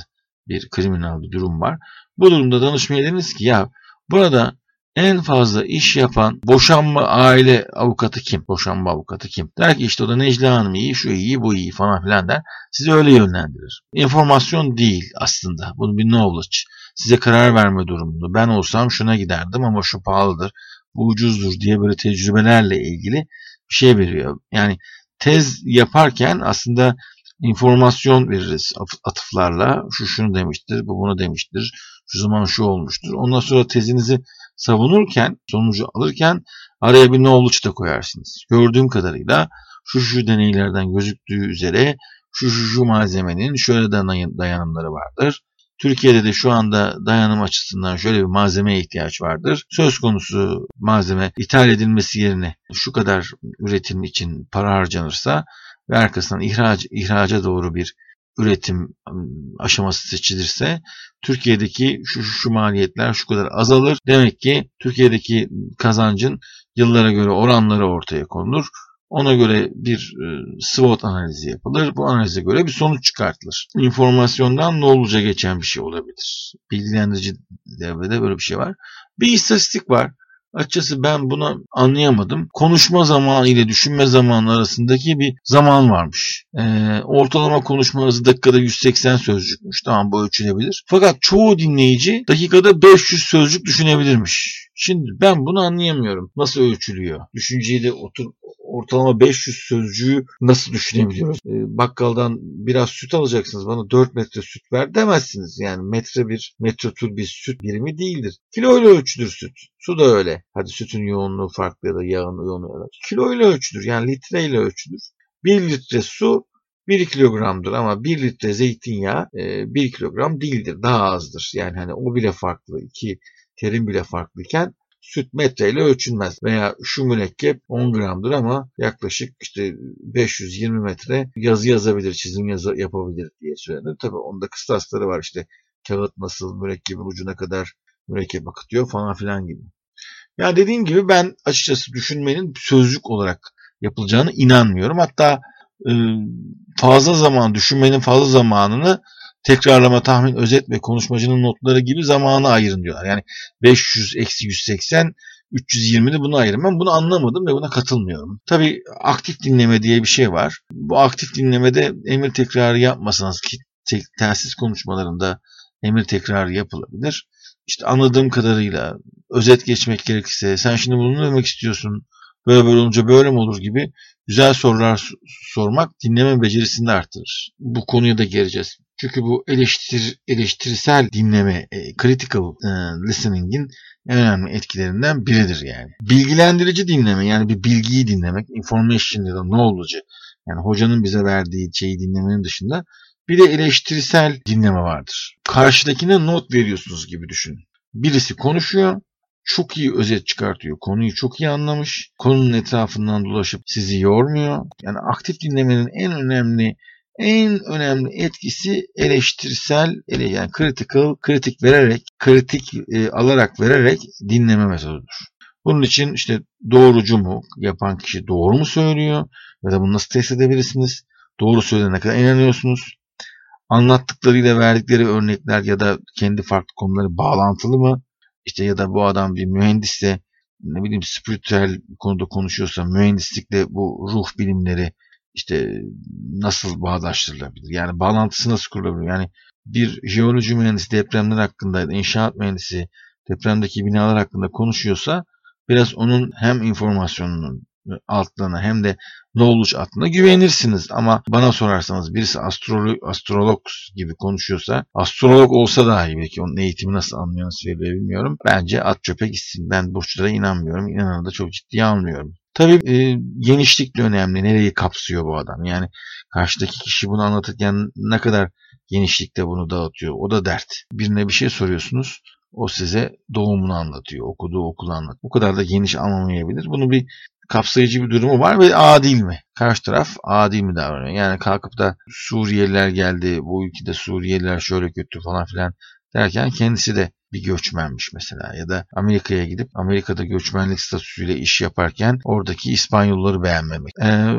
bir 0.49 0.69
kriminal 0.71 1.23
bir 1.23 1.31
durum 1.31 1.61
var. 1.61 1.79
Bu 2.19 2.31
durumda 2.31 2.63
danışmaya 2.63 3.03
dediniz 3.03 3.35
ki 3.35 3.45
ya 3.45 3.71
burada 4.11 4.60
en 4.97 5.21
fazla 5.21 5.65
iş 5.65 5.97
yapan 5.97 6.41
boşanma 6.45 7.03
aile 7.03 7.67
avukatı 7.73 8.21
kim? 8.21 8.45
Boşanma 8.49 8.91
avukatı 8.91 9.29
kim? 9.29 9.51
Der 9.59 9.79
ki 9.79 9.85
işte 9.85 10.05
o 10.05 10.09
da 10.09 10.17
Necla 10.17 10.55
Hanım 10.55 10.75
iyi, 10.75 10.95
şu 10.95 11.11
iyi, 11.11 11.41
bu 11.41 11.55
iyi 11.55 11.71
falan 11.71 12.03
filan 12.03 12.29
der. 12.29 12.43
Sizi 12.73 12.93
öyle 12.93 13.13
yönlendirir. 13.13 13.83
İnformasyon 13.95 14.77
değil 14.77 15.11
aslında. 15.17 15.73
Bunu 15.77 15.97
bir 15.97 16.03
knowledge. 16.03 16.57
Size 16.95 17.17
karar 17.17 17.55
verme 17.55 17.87
durumunda. 17.87 18.35
Ben 18.35 18.49
olsam 18.49 18.91
şuna 18.91 19.17
giderdim 19.17 19.65
ama 19.65 19.81
şu 19.83 20.03
pahalıdır, 20.03 20.53
bu 20.95 21.07
ucuzdur 21.07 21.61
diye 21.61 21.81
böyle 21.81 21.97
tecrübelerle 21.97 22.77
ilgili 22.77 23.17
bir 23.71 23.75
şey 23.75 23.99
veriyor. 23.99 24.41
Yani 24.53 24.79
tez 25.19 25.61
yaparken 25.65 26.41
aslında 26.45 26.97
informasyon 27.43 28.29
veririz 28.29 28.73
atıflarla. 29.05 29.83
Şu 29.91 30.07
şunu 30.07 30.35
demiştir, 30.35 30.87
bu 30.87 31.01
bunu 31.01 31.19
demiştir, 31.19 31.73
şu 32.07 32.19
zaman 32.19 32.45
şu 32.45 32.65
olmuştur. 32.65 33.13
Ondan 33.15 33.41
sonra 33.41 33.67
tezinizi 33.67 34.19
savunurken, 34.61 35.37
sonucu 35.51 35.87
alırken 35.95 36.43
araya 36.81 37.13
bir 37.13 37.19
knowledge 37.19 37.59
da 37.65 37.71
koyarsınız. 37.73 38.45
Gördüğüm 38.51 38.89
kadarıyla 38.89 39.49
şu 39.85 40.01
şu 40.01 40.27
deneylerden 40.27 40.93
gözüktüğü 40.93 41.51
üzere 41.51 41.97
şu 42.33 42.51
şu 42.51 42.65
şu 42.67 42.85
malzemenin 42.85 43.55
şöyle 43.55 43.93
dayanımları 44.39 44.89
vardır. 44.93 45.41
Türkiye'de 45.79 46.25
de 46.25 46.33
şu 46.33 46.51
anda 46.51 46.97
dayanım 47.07 47.43
açısından 47.43 47.97
şöyle 47.97 48.19
bir 48.19 48.25
malzemeye 48.25 48.81
ihtiyaç 48.81 49.23
vardır. 49.23 49.65
Söz 49.71 49.99
konusu 49.99 50.67
malzeme 50.79 51.33
ithal 51.39 51.69
edilmesi 51.69 52.21
yerine 52.21 52.55
şu 52.73 52.93
kadar 52.93 53.31
üretim 53.59 54.03
için 54.03 54.49
para 54.53 54.75
harcanırsa 54.75 55.45
ve 55.91 55.99
arkasından 55.99 56.41
ihraç, 56.43 56.87
ihraca 56.91 57.45
doğru 57.45 57.75
bir 57.75 57.95
üretim 58.39 58.95
ıı, 59.11 59.27
aşaması 59.59 60.09
seçilirse 60.09 60.81
Türkiye'deki 61.23 62.03
şu, 62.05 62.23
şu, 62.23 62.33
şu 62.33 62.51
maliyetler 62.51 63.15
şu 63.15 63.27
kadar 63.27 63.49
azalır. 63.53 63.99
Demek 64.07 64.41
ki 64.41 64.71
Türkiye'deki 64.79 65.49
kazancın 65.79 66.41
yıllara 66.77 67.13
göre 67.13 67.31
oranları 67.31 67.87
ortaya 67.87 68.27
konulur. 68.27 68.67
Ona 69.11 69.35
göre 69.35 69.69
bir 69.75 70.15
ıı, 70.21 70.45
SWOT 70.61 71.05
analizi 71.05 71.51
yapılır. 71.51 71.97
Bu 71.97 72.07
analize 72.07 72.41
göre 72.41 72.67
bir 72.67 72.73
sonuç 72.73 73.05
çıkartılır. 73.05 73.67
İnformasyondan 73.77 74.81
ne 74.81 74.85
olacak 74.85 75.23
geçen 75.23 75.61
bir 75.61 75.67
şey 75.67 75.83
olabilir. 75.83 76.55
Bilgilendirici 76.71 77.35
devrede 77.67 78.23
böyle 78.23 78.35
bir 78.35 78.43
şey 78.43 78.59
var. 78.59 78.75
Bir 79.21 79.27
istatistik 79.33 79.91
var. 79.91 80.13
Açıkçası 80.55 81.03
ben 81.03 81.31
bunu 81.31 81.65
anlayamadım. 81.73 82.49
Konuşma 82.55 83.05
zamanı 83.05 83.49
ile 83.49 83.69
düşünme 83.69 84.07
zamanı 84.07 84.57
arasındaki 84.57 85.19
bir 85.19 85.35
zaman 85.45 85.91
varmış. 85.91 86.45
Ee, 86.59 86.63
ortalama 87.05 87.61
konuşma 87.61 88.07
hızı 88.07 88.25
dakikada 88.25 88.59
180 88.59 89.17
sözcükmüş. 89.17 89.83
Tamam 89.83 90.13
bu 90.13 90.25
ölçülebilir. 90.25 90.85
Fakat 90.87 91.17
çoğu 91.21 91.59
dinleyici 91.59 92.25
dakikada 92.29 92.83
500 92.83 93.23
sözcük 93.23 93.65
düşünebilirmiş. 93.65 94.67
Şimdi 94.75 95.11
ben 95.21 95.47
bunu 95.47 95.61
anlayamıyorum. 95.61 96.33
Nasıl 96.37 96.61
ölçülüyor? 96.61 97.21
Düşünceyi 97.35 97.83
de 97.83 97.93
otur 97.93 98.25
ortalama 98.71 99.21
500 99.21 99.57
sözcüğü 99.57 100.25
nasıl 100.41 100.73
düşünebiliyoruz? 100.73 101.39
E, 101.47 101.79
bakkaldan 101.79 102.39
biraz 102.41 102.91
süt 102.91 103.15
alacaksınız 103.15 103.67
bana 103.67 103.91
4 103.91 104.15
metre 104.15 104.43
süt 104.43 104.63
ver 104.73 104.95
demezsiniz. 104.95 105.59
Yani 105.61 105.83
metre 105.83 106.29
bir 106.29 106.57
metre 106.61 106.91
tur 106.95 107.17
bir 107.17 107.25
süt 107.25 107.63
birimi 107.63 107.99
değildir. 107.99 108.39
Kilo 108.55 108.79
ile 108.79 108.87
ölçülür 108.87 109.29
süt. 109.29 109.53
Su 109.79 109.99
da 109.99 110.05
öyle. 110.05 110.43
Hadi 110.55 110.71
sütün 110.71 111.03
yoğunluğu 111.03 111.49
farklı 111.57 111.89
ya 111.89 111.95
da 111.95 112.05
yağın 112.05 112.47
yoğunluğu. 112.47 112.89
Kilo 113.09 113.35
ile 113.35 113.45
ölçülür. 113.45 113.85
Yani 113.85 114.13
litre 114.13 114.45
ile 114.45 114.59
ölçülür. 114.59 115.01
1 115.45 115.61
litre 115.71 116.03
su 116.03 116.47
1 116.89 117.07
kilogramdır 117.07 117.73
ama 117.73 118.05
1 118.05 118.23
litre 118.23 118.53
zeytinyağı 118.53 119.27
1 119.35 119.85
e, 119.85 119.91
kilogram 119.91 120.41
değildir. 120.41 120.77
Daha 120.83 121.03
azdır. 121.03 121.53
Yani 121.55 121.79
hani 121.79 121.95
o 121.95 122.15
bile 122.15 122.33
farklı. 122.33 122.81
iki 122.81 123.19
terim 123.57 123.87
bile 123.87 124.03
farklıyken 124.05 124.75
süt 125.01 125.35
metreyle 125.35 125.81
ölçülmez. 125.81 126.43
Veya 126.43 126.75
şu 126.83 127.05
mürekkep 127.05 127.63
10 127.69 127.93
gramdır 127.93 128.31
ama 128.31 128.71
yaklaşık 128.79 129.37
işte 129.41 129.75
520 130.01 130.81
metre 130.81 131.31
yazı 131.37 131.69
yazabilir, 131.69 132.13
çizim 132.13 132.49
yazı 132.49 132.77
yapabilir 132.77 133.31
diye 133.41 133.55
söylenir. 133.57 133.97
Tabi 134.01 134.17
onda 134.17 134.49
kıstasları 134.49 135.07
var 135.07 135.21
işte 135.23 135.47
kağıt 135.89 136.19
nasıl 136.19 136.57
mürekkebin 136.57 137.11
ucuna 137.11 137.37
kadar 137.37 137.73
mürekkep 138.09 138.49
akıtıyor 138.49 138.91
falan 138.91 139.15
filan 139.15 139.47
gibi. 139.47 139.63
Yani 140.39 140.57
dediğim 140.57 140.85
gibi 140.85 141.09
ben 141.09 141.35
açıkçası 141.45 141.93
düşünmenin 141.93 142.55
sözcük 142.57 143.11
olarak 143.11 143.41
yapılacağını 143.81 144.33
inanmıyorum. 144.33 144.99
Hatta 144.99 145.41
fazla 146.77 147.15
zaman 147.15 147.55
düşünmenin 147.55 148.01
fazla 148.01 148.25
zamanını 148.25 149.03
tekrarlama, 149.43 150.03
tahmin, 150.03 150.37
özet 150.37 150.71
ve 150.71 150.79
konuşmacının 150.79 151.43
notları 151.43 151.81
gibi 151.81 152.05
zamanı 152.05 152.49
ayırın 152.49 152.83
diyorlar. 152.83 153.05
Yani 153.05 153.23
500 153.63 154.17
eksi 154.17 154.47
180 154.47 155.15
320'de 155.53 156.19
bunu 156.21 156.37
ayırın. 156.37 156.65
Ben 156.65 156.79
bunu 156.79 156.91
anlamadım 156.91 157.47
ve 157.47 157.53
buna 157.53 157.71
katılmıyorum. 157.71 158.41
Tabi 158.47 158.83
aktif 159.01 159.43
dinleme 159.43 159.83
diye 159.83 160.03
bir 160.03 160.09
şey 160.09 160.33
var. 160.33 160.59
Bu 160.73 160.99
aktif 160.99 161.35
dinlemede 161.35 161.93
emir 162.07 162.31
tekrarı 162.31 162.79
yapmasanız 162.79 163.41
ki 163.41 163.57
telsiz 164.19 164.55
konuşmalarında 164.55 165.41
emir 165.83 166.05
tekrarı 166.05 166.53
yapılabilir. 166.53 167.29
İşte 167.67 167.87
anladığım 167.87 168.29
kadarıyla 168.29 168.97
özet 169.31 169.67
geçmek 169.67 170.05
gerekirse 170.05 170.57
sen 170.57 170.77
şimdi 170.77 170.97
bunu 170.97 171.23
demek 171.23 171.47
istiyorsun 171.47 172.07
böyle 172.47 172.65
böyle 172.65 172.77
olunca 172.77 173.09
böyle 173.09 173.31
mi 173.31 173.39
olur 173.39 173.59
gibi 173.59 173.93
güzel 174.27 174.55
sorular 174.55 175.11
sormak 175.55 175.91
dinleme 176.05 176.43
becerisini 176.43 176.87
de 176.87 176.93
artırır. 176.93 177.51
Bu 177.59 177.87
konuya 177.87 178.19
da 178.19 178.25
geleceğiz. 178.25 178.79
Çünkü 179.01 179.23
bu 179.23 179.45
eleştir, 179.49 180.19
eleştirisel 180.29 181.09
dinleme, 181.13 181.69
e, 181.73 181.79
critical 182.03 182.55
e, 182.65 182.69
listening'in 183.09 183.69
en 184.09 184.19
önemli 184.19 184.51
etkilerinden 184.51 185.27
biridir 185.27 185.63
yani. 185.67 185.91
Bilgilendirici 186.03 186.89
dinleme 186.89 187.27
yani 187.27 187.49
bir 187.49 187.65
bilgiyi 187.65 188.07
dinlemek, 188.07 188.47
information 188.51 189.25
ya 189.25 189.35
da 189.35 189.43
knowledge'ı 189.43 190.03
yani 190.49 190.61
hocanın 190.61 191.05
bize 191.05 191.25
verdiği 191.25 191.71
şeyi 191.75 191.99
dinlemenin 191.99 192.45
dışında 192.45 192.85
bir 193.29 193.39
de 193.39 193.45
eleştirisel 193.45 194.41
dinleme 194.47 194.81
vardır. 194.81 195.37
Karşıdakine 195.45 196.27
not 196.27 196.55
veriyorsunuz 196.55 197.07
gibi 197.07 197.29
düşünün. 197.29 197.65
Birisi 197.95 198.37
konuşuyor, 198.37 199.01
çok 199.45 199.79
iyi 199.79 199.95
özet 199.95 200.27
çıkartıyor. 200.27 200.77
Konuyu 200.81 201.15
çok 201.15 201.41
iyi 201.41 201.49
anlamış. 201.49 202.11
Konunun 202.19 202.53
etrafından 202.53 203.25
dolaşıp 203.25 203.63
sizi 203.67 204.01
yormuyor. 204.01 204.67
Yani 204.83 204.99
aktif 204.99 205.41
dinlemenin 205.41 205.89
en 205.95 206.13
önemli 206.13 206.77
en 207.19 207.61
önemli 207.65 208.23
etkisi 208.23 208.87
eleştirisel 208.97 209.95
yani 210.09 210.51
critical 210.59 211.17
kritik 211.17 211.63
vererek 211.63 212.03
kritik 212.19 212.75
e, 212.75 213.11
alarak 213.11 213.61
vererek 213.61 214.01
dinleme 214.29 214.67
metodudur. 214.67 215.27
Bunun 215.65 215.83
için 215.83 216.13
işte 216.13 216.41
doğrucu 216.71 217.19
mu 217.19 217.43
yapan 217.57 217.99
kişi 217.99 218.27
doğru 218.27 218.59
mu 218.59 218.67
söylüyor 218.67 219.29
ya 219.65 219.71
da 219.71 219.81
bunu 219.81 219.93
nasıl 219.93 220.09
test 220.09 220.33
edebilirsiniz? 220.33 221.05
Doğru 221.41 221.63
söylediğine 221.63 222.01
kadar 222.01 222.17
inanıyorsunuz. 222.17 222.97
Anlattıklarıyla 223.69 224.59
verdikleri 224.59 225.09
örnekler 225.09 225.63
ya 225.63 225.81
da 225.81 225.99
kendi 226.17 226.43
farklı 226.43 226.75
konuları 226.77 227.17
bağlantılı 227.17 227.79
mı? 227.79 228.03
İşte 228.45 228.65
ya 228.65 228.79
da 228.79 228.89
bu 228.89 229.05
adam 229.05 229.35
bir 229.35 229.45
mühendisse 229.45 230.21
ne 230.61 230.83
bileyim 230.83 231.03
spiritüel 231.03 231.81
konuda 231.99 232.25
konuşuyorsa 232.25 232.85
mühendislikle 232.85 233.65
bu 233.69 234.11
ruh 234.13 234.39
bilimleri 234.39 234.93
işte 235.35 235.83
nasıl 236.33 236.83
bağdaştırılabilir? 236.83 237.75
Yani 237.75 237.99
bağlantısı 237.99 238.51
nasıl 238.51 238.71
kurulabilir? 238.71 239.09
Yani 239.09 239.29
bir 239.67 240.09
jeoloji 240.09 240.55
mühendisi 240.55 240.91
depremler 240.91 241.37
hakkında, 241.37 241.83
inşaat 241.83 242.37
mühendisi 242.37 242.89
depremdeki 243.31 243.87
binalar 243.87 244.19
hakkında 244.19 244.49
konuşuyorsa 244.49 245.25
biraz 245.69 245.95
onun 245.95 246.31
hem 246.37 246.63
informasyonunun 246.63 247.63
altlarına 248.09 248.63
hem 248.63 248.85
de 248.85 248.97
knowledge 249.37 249.79
altına 249.79 250.09
güvenirsiniz. 250.09 250.91
Ama 250.91 251.23
bana 251.29 251.53
sorarsanız 251.53 252.15
birisi 252.15 252.41
astrolog, 252.41 252.97
astrolog 253.03 253.61
gibi 253.97 254.15
konuşuyorsa 254.15 254.85
astrolog 254.95 255.53
olsa 255.53 255.87
dahi 255.87 256.17
belki 256.17 256.43
onun 256.43 256.57
eğitimi 256.57 256.93
nasıl 256.93 257.17
anlıyor 257.17 257.47
nasıl 257.47 257.71
bilmiyorum. 257.71 258.37
Bence 258.47 258.83
at 258.83 259.03
çöpe 259.03 259.27
gitsin. 259.27 259.71
Ben 259.71 259.95
burçlara 259.95 260.29
inanmıyorum. 260.29 260.89
İnananı 260.89 261.25
da 261.25 261.31
çok 261.31 261.53
ciddiye 261.53 261.85
almıyorum. 261.85 262.35
Tabii 262.55 262.81
e, 262.93 263.19
genişlik 263.39 263.97
de 263.97 264.03
önemli. 264.03 264.45
Nereyi 264.45 264.75
kapsıyor 264.75 265.25
bu 265.25 265.37
adam? 265.37 265.65
Yani 265.65 265.89
karşıdaki 266.35 266.79
kişi 266.79 267.09
bunu 267.09 267.23
anlatırken 267.23 267.89
ne 267.97 268.19
kadar 268.19 268.51
genişlikte 268.89 269.47
bunu 269.47 269.71
dağıtıyor? 269.71 270.15
O 270.19 270.31
da 270.31 270.45
dert. 270.45 270.67
Birine 270.93 271.29
bir 271.29 271.33
şey 271.33 271.51
soruyorsunuz. 271.51 272.21
O 272.53 272.69
size 272.69 273.17
doğumunu 273.35 273.75
anlatıyor. 273.75 274.27
Okuduğu 274.27 274.63
okulu 274.67 274.93
anlatıyor. 274.93 275.23
Bu 275.23 275.29
kadar 275.31 275.57
da 275.57 275.63
geniş 275.63 275.97
anlamayabilir. 275.97 276.67
Bunu 276.67 276.91
bir 276.91 277.07
kapsayıcı 277.49 278.03
bir 278.03 278.11
durumu 278.11 278.39
var 278.39 278.59
ve 278.59 278.77
adil 278.77 279.23
mi? 279.23 279.41
Karşı 279.55 279.83
taraf 279.83 280.17
adil 280.25 280.63
mi 280.63 280.77
davranıyor? 280.77 281.15
Yani 281.15 281.39
kalkıp 281.39 281.79
da 281.79 281.97
Suriyeliler 282.09 282.89
geldi, 282.89 283.39
bu 283.43 283.67
ülkede 283.67 283.95
Suriyeliler 283.95 284.61
şöyle 284.61 284.93
kötü 284.93 285.21
falan 285.25 285.45
filan 285.45 285.73
derken 286.15 286.51
kendisi 286.51 286.97
de 286.97 287.13
bir 287.33 287.43
göçmenmiş 287.45 288.13
mesela 288.15 288.55
ya 288.55 288.69
da 288.69 288.87
Amerika'ya 288.95 289.45
gidip 289.45 289.69
Amerika'da 289.75 290.25
göçmenlik 290.25 290.81
statüsüyle 290.81 291.37
iş 291.37 291.61
yaparken 291.61 292.19
oradaki 292.25 292.73
İspanyolları 292.73 293.43
beğenmemek. 293.43 293.93
Ee, 294.03 294.35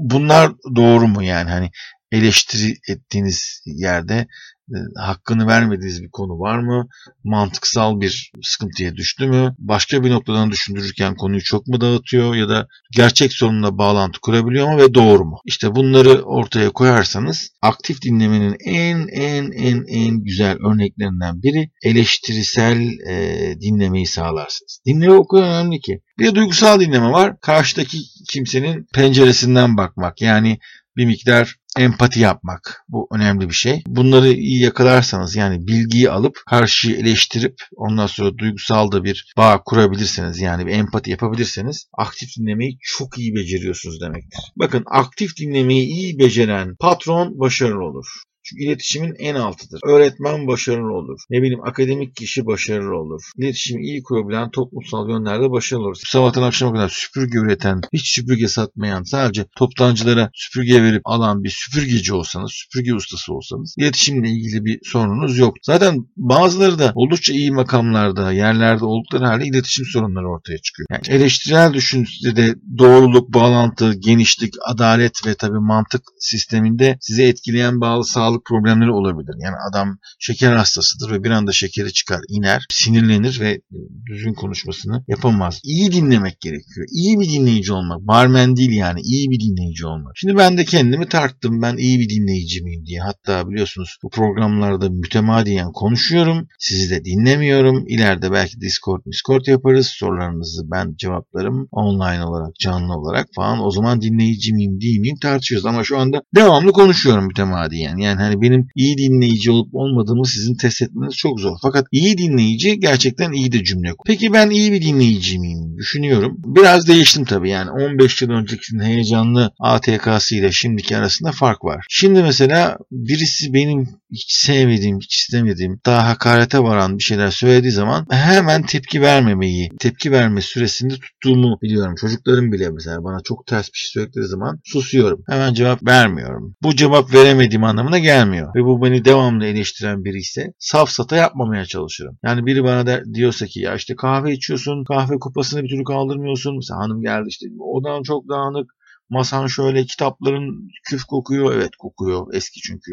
bunlar 0.00 0.52
doğru 0.76 1.08
mu 1.08 1.22
yani 1.22 1.50
hani 1.50 1.70
eleştiri 2.14 2.76
ettiğiniz 2.88 3.62
yerde 3.66 4.26
e, 4.70 4.76
hakkını 4.96 5.46
vermediğiniz 5.46 6.02
bir 6.02 6.10
konu 6.10 6.38
var 6.38 6.58
mı? 6.58 6.88
Mantıksal 7.24 8.00
bir 8.00 8.32
sıkıntıya 8.42 8.96
düştü 8.96 9.26
mü? 9.26 9.54
Başka 9.58 10.04
bir 10.04 10.10
noktadan 10.10 10.50
düşündürürken 10.50 11.14
konuyu 11.14 11.42
çok 11.42 11.66
mu 11.66 11.80
dağıtıyor 11.80 12.34
ya 12.34 12.48
da 12.48 12.66
gerçek 12.92 13.32
sorunla 13.32 13.78
bağlantı 13.78 14.20
kurabiliyor 14.20 14.68
mu 14.68 14.78
ve 14.78 14.94
doğru 14.94 15.24
mu? 15.24 15.40
İşte 15.44 15.74
bunları 15.74 16.22
ortaya 16.22 16.70
koyarsanız 16.70 17.50
aktif 17.62 18.02
dinlemenin 18.02 18.56
en 18.64 19.08
en 19.08 19.52
en 19.52 19.84
en 19.88 20.24
güzel 20.24 20.56
örneklerinden 20.56 21.42
biri 21.42 21.70
eleştirisel 21.82 22.98
e, 23.08 23.60
dinlemeyi 23.60 24.06
sağlarsınız. 24.06 24.80
Dinleme 24.86 25.12
o 25.12 25.26
kadar 25.26 25.42
önemli 25.42 25.80
ki. 25.80 26.00
Bir 26.18 26.34
duygusal 26.34 26.80
dinleme 26.80 27.10
var. 27.10 27.40
Karşıdaki 27.40 27.98
kimsenin 28.28 28.86
penceresinden 28.94 29.76
bakmak. 29.76 30.20
Yani 30.20 30.58
bir 30.96 31.06
miktar 31.06 31.56
empati 31.78 32.20
yapmak. 32.20 32.84
Bu 32.88 33.08
önemli 33.12 33.48
bir 33.48 33.54
şey. 33.54 33.82
Bunları 33.86 34.28
iyi 34.28 34.62
yakalarsanız 34.62 35.36
yani 35.36 35.66
bilgiyi 35.66 36.10
alıp 36.10 36.42
karşıyı 36.50 36.96
eleştirip 36.96 37.54
ondan 37.76 38.06
sonra 38.06 38.38
duygusal 38.38 38.92
da 38.92 39.04
bir 39.04 39.32
bağ 39.36 39.62
kurabilirseniz 39.64 40.40
yani 40.40 40.66
bir 40.66 40.72
empati 40.72 41.10
yapabilirseniz 41.10 41.88
aktif 41.98 42.28
dinlemeyi 42.38 42.78
çok 42.80 43.18
iyi 43.18 43.34
beceriyorsunuz 43.34 44.00
demektir. 44.00 44.40
Bakın 44.56 44.84
aktif 44.86 45.36
dinlemeyi 45.36 45.86
iyi 45.86 46.18
beceren 46.18 46.76
patron 46.80 47.38
başarılı 47.38 47.84
olur. 47.84 48.06
Çünkü 48.44 48.64
iletişimin 48.64 49.14
en 49.18 49.34
altıdır. 49.34 49.80
Öğretmen 49.84 50.46
başarılı 50.46 50.92
olur. 50.92 51.20
Ne 51.30 51.42
bileyim 51.42 51.64
akademik 51.64 52.16
kişi 52.16 52.46
başarılı 52.46 52.96
olur. 52.96 53.22
İletişimi 53.38 53.82
iyi 53.82 54.02
kurabilen 54.02 54.50
toplumsal 54.50 55.10
yönlerde 55.10 55.50
başarılı 55.50 55.86
olur. 55.86 56.00
Sabahtan 56.04 56.42
akşama 56.42 56.72
kadar 56.72 56.88
süpürge 56.88 57.38
üreten, 57.38 57.80
hiç 57.92 58.14
süpürge 58.14 58.48
satmayan, 58.48 59.02
sadece 59.02 59.46
toptancılara 59.56 60.30
süpürge 60.34 60.82
verip 60.82 61.02
alan 61.04 61.44
bir 61.44 61.50
süpürgeci 61.50 62.14
olsanız, 62.14 62.52
süpürge 62.52 62.94
ustası 62.94 63.34
olsanız 63.34 63.74
iletişimle 63.78 64.28
ilgili 64.30 64.64
bir 64.64 64.80
sorununuz 64.84 65.38
yok. 65.38 65.54
Zaten 65.62 65.96
bazıları 66.16 66.78
da 66.78 66.92
oldukça 66.94 67.32
iyi 67.32 67.50
makamlarda, 67.50 68.32
yerlerde 68.32 68.84
oldukları 68.84 69.24
halde 69.24 69.46
iletişim 69.46 69.84
sorunları 69.86 70.28
ortaya 70.28 70.58
çıkıyor. 70.58 70.88
Yani 70.90 71.02
eleştirel 71.08 71.74
düşüncede 71.74 72.36
de 72.36 72.54
doğruluk, 72.78 73.34
bağlantı, 73.34 73.94
genişlik, 73.94 74.54
adalet 74.66 75.26
ve 75.26 75.34
tabii 75.34 75.60
mantık 75.60 76.02
sisteminde 76.18 76.98
sizi 77.00 77.22
etkileyen 77.22 77.80
bağlı 77.80 78.04
sağlık 78.04 78.33
sağlık 78.34 78.46
problemleri 78.46 78.90
olabilir. 78.90 79.34
Yani 79.38 79.56
adam 79.70 79.98
şeker 80.18 80.52
hastasıdır 80.52 81.10
ve 81.10 81.24
bir 81.24 81.30
anda 81.30 81.52
şekeri 81.52 81.92
çıkar, 81.92 82.20
iner, 82.28 82.66
sinirlenir 82.70 83.40
ve 83.40 83.60
düzgün 84.06 84.34
konuşmasını 84.34 85.04
yapamaz. 85.08 85.60
İyi 85.64 85.92
dinlemek 85.92 86.40
gerekiyor. 86.40 86.86
İyi 86.92 87.20
bir 87.20 87.28
dinleyici 87.28 87.72
olmak. 87.72 88.00
Barmen 88.00 88.56
değil 88.56 88.72
yani 88.72 89.00
iyi 89.00 89.30
bir 89.30 89.40
dinleyici 89.40 89.86
olmak. 89.86 90.12
Şimdi 90.16 90.36
ben 90.36 90.58
de 90.58 90.64
kendimi 90.64 91.08
tarttım. 91.08 91.62
Ben 91.62 91.76
iyi 91.76 92.00
bir 92.00 92.08
dinleyici 92.08 92.62
miyim 92.62 92.86
diye. 92.86 93.00
Hatta 93.00 93.48
biliyorsunuz 93.48 93.96
bu 94.02 94.10
programlarda 94.10 94.88
mütemadiyen 94.88 95.72
konuşuyorum. 95.72 96.48
Sizi 96.58 96.90
de 96.90 97.04
dinlemiyorum. 97.04 97.84
İleride 97.88 98.32
belki 98.32 98.60
Discord, 98.60 99.00
Discord 99.12 99.46
yaparız. 99.46 99.86
Sorularınızı 99.86 100.62
ben 100.70 100.94
cevaplarım 100.98 101.68
online 101.70 102.24
olarak, 102.24 102.54
canlı 102.60 102.94
olarak 102.94 103.26
falan. 103.36 103.64
O 103.64 103.70
zaman 103.70 104.00
dinleyici 104.00 104.52
miyim, 104.52 104.80
değil 104.80 105.00
miyim 105.00 105.16
tartışıyoruz. 105.22 105.66
Ama 105.66 105.84
şu 105.84 105.98
anda 105.98 106.22
devamlı 106.34 106.72
konuşuyorum 106.72 107.26
mütemadiyen. 107.26 107.96
Yani 107.96 108.22
hani 108.24 108.40
benim 108.40 108.68
iyi 108.74 108.98
dinleyici 108.98 109.50
olup 109.50 109.74
olmadığımı 109.74 110.26
sizin 110.26 110.54
test 110.56 110.82
etmeniz 110.82 111.14
çok 111.16 111.40
zor. 111.40 111.56
Fakat 111.62 111.86
iyi 111.92 112.18
dinleyici 112.18 112.80
gerçekten 112.80 113.32
iyi 113.32 113.52
de 113.52 113.64
cümle. 113.64 113.88
Peki 114.06 114.32
ben 114.32 114.50
iyi 114.50 114.72
bir 114.72 114.82
dinleyici 114.82 115.38
miyim? 115.38 115.76
Düşünüyorum. 115.78 116.36
Biraz 116.38 116.88
değiştim 116.88 117.24
tabii 117.24 117.50
yani 117.50 117.70
15 117.70 118.22
yıl 118.22 118.30
önceki 118.30 118.64
heyecanlı 118.82 119.50
ATK'sı 119.60 120.36
ile 120.36 120.52
şimdiki 120.52 120.96
arasında 120.96 121.32
fark 121.32 121.64
var. 121.64 121.86
Şimdi 121.88 122.22
mesela 122.22 122.76
birisi 122.90 123.54
benim 123.54 123.88
hiç 124.12 124.32
sevmediğim, 124.32 124.98
hiç 125.00 125.14
istemediğim, 125.14 125.80
daha 125.86 126.08
hakarete 126.08 126.58
varan 126.58 126.98
bir 126.98 127.02
şeyler 127.02 127.30
söylediği 127.30 127.72
zaman 127.72 128.06
hemen 128.10 128.62
tepki 128.62 129.00
vermemeyi, 129.00 129.68
tepki 129.80 130.12
verme 130.12 130.40
süresinde 130.40 130.94
tuttuğumu 130.94 131.58
biliyorum. 131.62 131.94
Çocuklarım 132.00 132.52
bile 132.52 132.70
mesela 132.70 133.04
bana 133.04 133.20
çok 133.24 133.46
ters 133.46 133.66
bir 133.72 133.78
şey 133.78 133.90
söyledikleri 133.92 134.26
zaman 134.26 134.60
susuyorum. 134.64 135.22
Hemen 135.28 135.54
cevap 135.54 135.86
vermiyorum. 135.86 136.56
Bu 136.62 136.76
cevap 136.76 137.14
veremediğim 137.14 137.64
anlamına 137.64 137.98
gelmiyor. 138.14 138.54
Ve 138.54 138.64
bu 138.64 138.82
beni 138.82 139.04
devamlı 139.04 139.46
eleştiren 139.46 140.04
biri 140.04 140.18
ise 140.18 140.52
safsata 140.58 141.16
yapmamaya 141.16 141.64
çalışırım. 141.64 142.18
Yani 142.24 142.46
biri 142.46 142.64
bana 142.64 142.86
der, 142.86 143.04
diyorsa 143.14 143.46
ki 143.46 143.60
ya 143.60 143.74
işte 143.74 143.96
kahve 143.96 144.32
içiyorsun, 144.32 144.84
kahve 144.84 145.18
kupasını 145.18 145.62
bir 145.62 145.68
türlü 145.68 145.84
kaldırmıyorsun. 145.84 146.56
Mesela 146.56 146.80
hanım 146.80 147.02
geldi 147.02 147.26
işte 147.28 147.46
odan 147.60 148.02
çok 148.02 148.28
dağınık, 148.28 148.70
masan 149.10 149.46
şöyle 149.46 149.84
kitapların 149.84 150.68
küf 150.88 151.04
kokuyor. 151.04 151.54
Evet 151.56 151.76
kokuyor 151.78 152.26
eski 152.34 152.60
çünkü. 152.60 152.92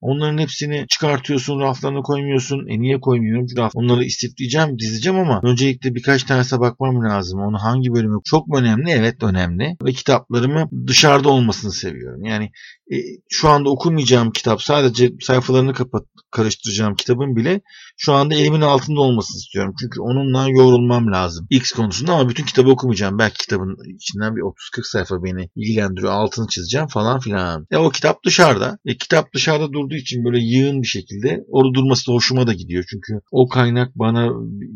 Onların 0.00 0.38
hepsini 0.38 0.86
çıkartıyorsun, 0.88 1.60
raflarına 1.60 2.02
koymuyorsun. 2.02 2.66
E 2.68 2.80
niye 2.80 3.00
koymuyorum? 3.00 3.46
Çünkü 3.46 3.62
raf, 3.62 3.72
onları 3.74 4.04
istifleyeceğim, 4.04 4.78
dizeceğim 4.78 5.18
ama 5.18 5.40
öncelikle 5.42 5.94
birkaç 5.94 6.24
tanesine 6.24 6.60
bakmam 6.60 7.04
lazım. 7.04 7.40
Onu 7.40 7.58
hangi 7.58 7.92
bölümü 7.92 8.18
çok 8.24 8.46
mu 8.46 8.58
önemli? 8.58 8.90
Evet 8.90 9.22
önemli. 9.22 9.76
Ve 9.84 9.92
kitaplarımı 9.92 10.68
dışarıda 10.86 11.28
olmasını 11.28 11.72
seviyorum. 11.72 12.24
Yani 12.24 12.50
e, 12.92 12.96
şu 13.28 13.48
anda 13.48 13.70
okumayacağım 13.70 14.30
kitap 14.30 14.62
sadece 14.62 15.12
sayfalarını 15.20 15.72
kapat 15.74 16.02
karıştıracağım 16.30 16.94
kitabın 16.94 17.36
bile 17.36 17.60
şu 17.96 18.12
anda 18.12 18.34
elimin 18.34 18.60
altında 18.60 19.00
olmasını 19.00 19.38
istiyorum. 19.38 19.74
Çünkü 19.80 20.00
onunla 20.00 20.48
yorulmam 20.48 21.12
lazım. 21.12 21.46
X 21.50 21.72
konusunda 21.72 22.12
ama 22.12 22.28
bütün 22.28 22.44
kitabı 22.44 22.70
okumayacağım. 22.70 23.18
Belki 23.18 23.38
kitabın 23.38 23.76
içinden 23.96 24.36
bir 24.36 24.40
30-40 24.40 24.54
sayfa 24.82 25.24
beni 25.24 25.48
ilgilendiriyor. 25.56 26.12
Altını 26.12 26.46
çizeceğim 26.48 26.86
falan 26.86 27.20
filan. 27.20 27.66
Ya 27.70 27.82
o 27.82 27.90
kitap 27.90 28.24
dışarıda. 28.24 28.78
E, 28.84 28.96
kitap 28.96 29.34
dışarıda 29.34 29.72
durduğu 29.72 29.94
için 29.94 30.24
böyle 30.24 30.38
yığın 30.38 30.82
bir 30.82 30.86
şekilde 30.86 31.44
orada 31.48 31.74
durması 31.74 32.06
da 32.06 32.12
hoşuma 32.12 32.46
da 32.46 32.52
gidiyor. 32.52 32.84
Çünkü 32.90 33.20
o 33.30 33.48
kaynak 33.48 33.94
bana 33.94 34.28